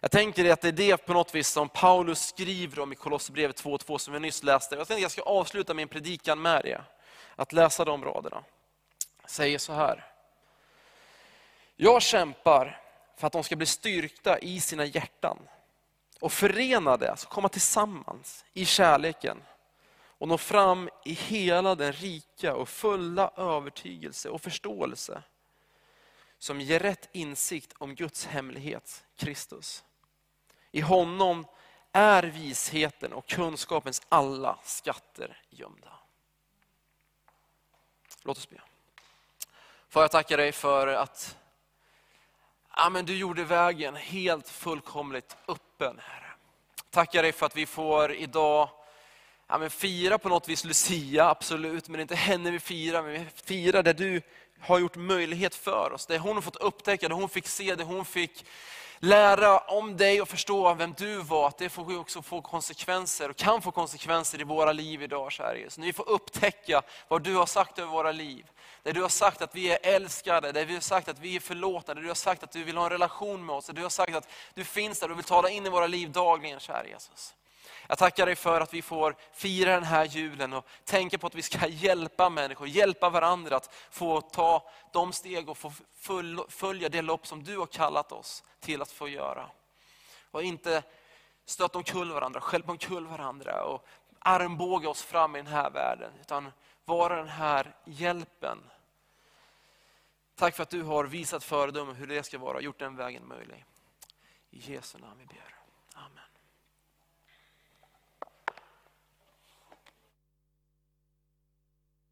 Jag 0.00 0.10
tänker 0.10 0.52
att 0.52 0.60
det 0.60 0.68
är 0.68 0.72
det 0.72 0.96
på 0.96 1.12
något 1.12 1.34
vis 1.34 1.48
som 1.48 1.68
Paulus 1.68 2.26
skriver 2.26 2.80
om 2.80 2.92
i 2.92 2.94
Kolosserbrevet 2.94 3.62
2.2 3.64 3.98
som 3.98 4.14
vi 4.14 4.20
nyss 4.20 4.42
läste. 4.42 4.74
Jag 4.74 4.88
tänkte 4.88 4.94
att 4.94 5.02
jag 5.02 5.10
ska 5.10 5.22
avsluta 5.22 5.74
min 5.74 5.88
predikan 5.88 6.42
med 6.42 6.62
det. 6.64 6.80
Att 7.36 7.52
läsa 7.52 7.84
de 7.84 8.04
raderna. 8.04 8.44
Jag 9.22 9.30
säger 9.30 9.58
så 9.58 9.72
här. 9.72 10.06
Jag 11.76 12.02
kämpar 12.02 12.80
för 13.16 13.26
att 13.26 13.32
de 13.32 13.44
ska 13.44 13.56
bli 13.56 13.66
styrkta 13.66 14.38
i 14.38 14.60
sina 14.60 14.84
hjärtan 14.84 15.38
och 16.20 16.32
förenade, 16.32 17.10
alltså 17.10 17.28
komma 17.28 17.48
tillsammans 17.48 18.44
i 18.52 18.64
kärleken 18.64 19.42
och 20.18 20.28
nå 20.28 20.38
fram 20.38 20.90
i 21.04 21.12
hela 21.12 21.74
den 21.74 21.92
rika 21.92 22.54
och 22.54 22.68
fulla 22.68 23.30
övertygelse 23.36 24.28
och 24.28 24.40
förståelse 24.40 25.22
som 26.38 26.60
ger 26.60 26.78
rätt 26.78 27.08
insikt 27.12 27.72
om 27.78 27.94
Guds 27.94 28.26
hemlighet, 28.26 29.04
Kristus. 29.16 29.84
I 30.72 30.80
honom 30.80 31.46
är 31.92 32.22
visheten 32.22 33.12
och 33.12 33.26
kunskapens 33.26 34.02
alla 34.08 34.58
skatter 34.64 35.42
gömda. 35.50 35.92
Låt 38.22 38.38
oss 38.38 38.50
be. 38.50 38.60
Far, 39.88 40.02
jag 40.02 40.10
tackar 40.10 40.36
dig 40.36 40.52
för 40.52 40.86
att 40.86 41.36
ja, 42.76 42.90
men 42.90 43.04
du 43.04 43.16
gjorde 43.16 43.44
vägen 43.44 43.96
helt 43.96 44.48
fullkomligt 44.48 45.36
öppen. 45.48 46.00
Herre. 46.02 46.32
Tackar 46.90 47.22
dig 47.22 47.32
för 47.32 47.46
att 47.46 47.56
vi 47.56 47.66
får 47.66 48.14
idag 48.14 48.68
ja, 49.46 49.58
men 49.58 49.70
fira 49.70 50.18
på 50.18 50.28
något 50.28 50.48
vis 50.48 50.64
Lucia, 50.64 51.28
absolut, 51.30 51.88
men 51.88 51.92
det 51.92 52.00
är 52.00 52.02
inte 52.02 52.14
henne 52.14 52.50
vi 52.50 52.60
firar, 52.60 53.02
men 53.02 53.12
vi 53.12 53.26
firar 53.44 53.82
det 53.82 53.92
du 53.92 54.22
har 54.60 54.78
gjort 54.78 54.96
möjlighet 54.96 55.54
för 55.54 55.92
oss. 55.92 56.06
Det 56.06 56.18
hon 56.18 56.34
har 56.34 56.42
fått 56.42 56.56
upptäcka, 56.56 57.08
det 57.08 57.14
hon 57.14 57.28
fick 57.28 57.46
se, 57.46 57.74
det 57.74 57.84
hon 57.84 58.04
fick 58.04 58.46
lära 58.98 59.58
om 59.58 59.96
dig 59.96 60.22
och 60.22 60.28
förstå 60.28 60.74
vem 60.74 60.94
du 60.96 61.16
var, 61.16 61.48
att 61.48 61.58
det 61.58 61.68
får 61.68 61.98
också 61.98 62.22
få 62.22 62.42
konsekvenser 62.42 63.30
och 63.30 63.36
kan 63.36 63.62
få 63.62 63.70
konsekvenser 63.70 64.40
i 64.40 64.44
våra 64.44 64.72
liv 64.72 65.02
idag, 65.02 65.32
kära 65.32 65.56
Jesus. 65.56 65.78
När 65.78 65.86
vi 65.86 65.92
får 65.92 66.08
upptäcka 66.08 66.82
vad 67.08 67.22
du 67.22 67.34
har 67.34 67.46
sagt 67.46 67.78
över 67.78 67.90
våra 67.90 68.12
liv. 68.12 68.46
Där 68.82 68.92
du 68.92 69.02
har 69.02 69.08
sagt 69.08 69.42
att 69.42 69.54
vi 69.54 69.72
är 69.72 69.78
älskade, 69.82 70.52
där 70.52 70.66
du 70.66 70.74
har 70.74 70.80
sagt 70.80 71.08
att 71.08 71.18
vi 71.18 71.36
är 71.36 71.40
förlåtna, 71.40 71.94
där 71.94 72.02
du 72.02 72.08
har 72.08 72.14
sagt 72.14 72.42
att 72.42 72.52
du 72.52 72.64
vill 72.64 72.76
ha 72.76 72.84
en 72.84 72.90
relation 72.90 73.46
med 73.46 73.56
oss, 73.56 73.66
där 73.66 73.72
du 73.72 73.82
har 73.82 73.88
sagt 73.88 74.14
att 74.14 74.28
du 74.54 74.64
finns 74.64 75.00
där 75.00 75.10
och 75.10 75.18
vill 75.18 75.24
tala 75.24 75.50
in 75.50 75.66
i 75.66 75.68
våra 75.68 75.86
liv 75.86 76.12
dagligen, 76.12 76.60
kära 76.60 76.86
Jesus. 76.86 77.34
Jag 77.86 77.98
tackar 77.98 78.26
dig 78.26 78.36
för 78.36 78.60
att 78.60 78.74
vi 78.74 78.82
får 78.82 79.16
fira 79.32 79.72
den 79.72 79.84
här 79.84 80.04
julen 80.04 80.52
och 80.52 80.66
tänka 80.84 81.18
på 81.18 81.26
att 81.26 81.34
vi 81.34 81.42
ska 81.42 81.66
hjälpa 81.66 82.30
människor, 82.30 82.68
hjälpa 82.68 83.10
varandra 83.10 83.56
att 83.56 83.74
få 83.90 84.20
ta 84.20 84.70
de 84.92 85.12
steg 85.12 85.48
och 85.48 85.58
få 85.58 85.72
följa 86.48 86.88
det 86.88 87.02
lopp 87.02 87.26
som 87.26 87.44
du 87.44 87.58
har 87.58 87.66
kallat 87.66 88.12
oss 88.12 88.44
till 88.60 88.82
att 88.82 88.90
få 88.90 89.08
göra. 89.08 89.50
Och 90.30 90.42
inte 90.42 90.82
stöta 91.44 91.78
omkull 91.78 92.12
varandra, 92.12 92.40
stjälpa 92.40 92.72
omkull 92.72 93.06
varandra 93.06 93.64
och 93.64 93.86
armbåga 94.18 94.88
oss 94.88 95.02
fram 95.02 95.36
i 95.36 95.38
den 95.38 95.52
här 95.52 95.70
världen. 95.70 96.12
Utan 96.20 96.52
vara 96.84 97.16
den 97.16 97.28
här 97.28 97.74
hjälpen. 97.84 98.58
Tack 100.34 100.56
för 100.56 100.62
att 100.62 100.70
du 100.70 100.82
har 100.82 101.04
visat 101.04 101.44
föredöme 101.44 101.92
hur 101.92 102.06
det 102.06 102.22
ska 102.22 102.38
vara, 102.38 102.60
gjort 102.60 102.78
den 102.78 102.96
vägen 102.96 103.28
möjlig. 103.28 103.64
I 104.50 104.72
Jesu 104.72 104.98
namn 104.98 105.18
vi 105.18 105.26
ber. 105.26 105.57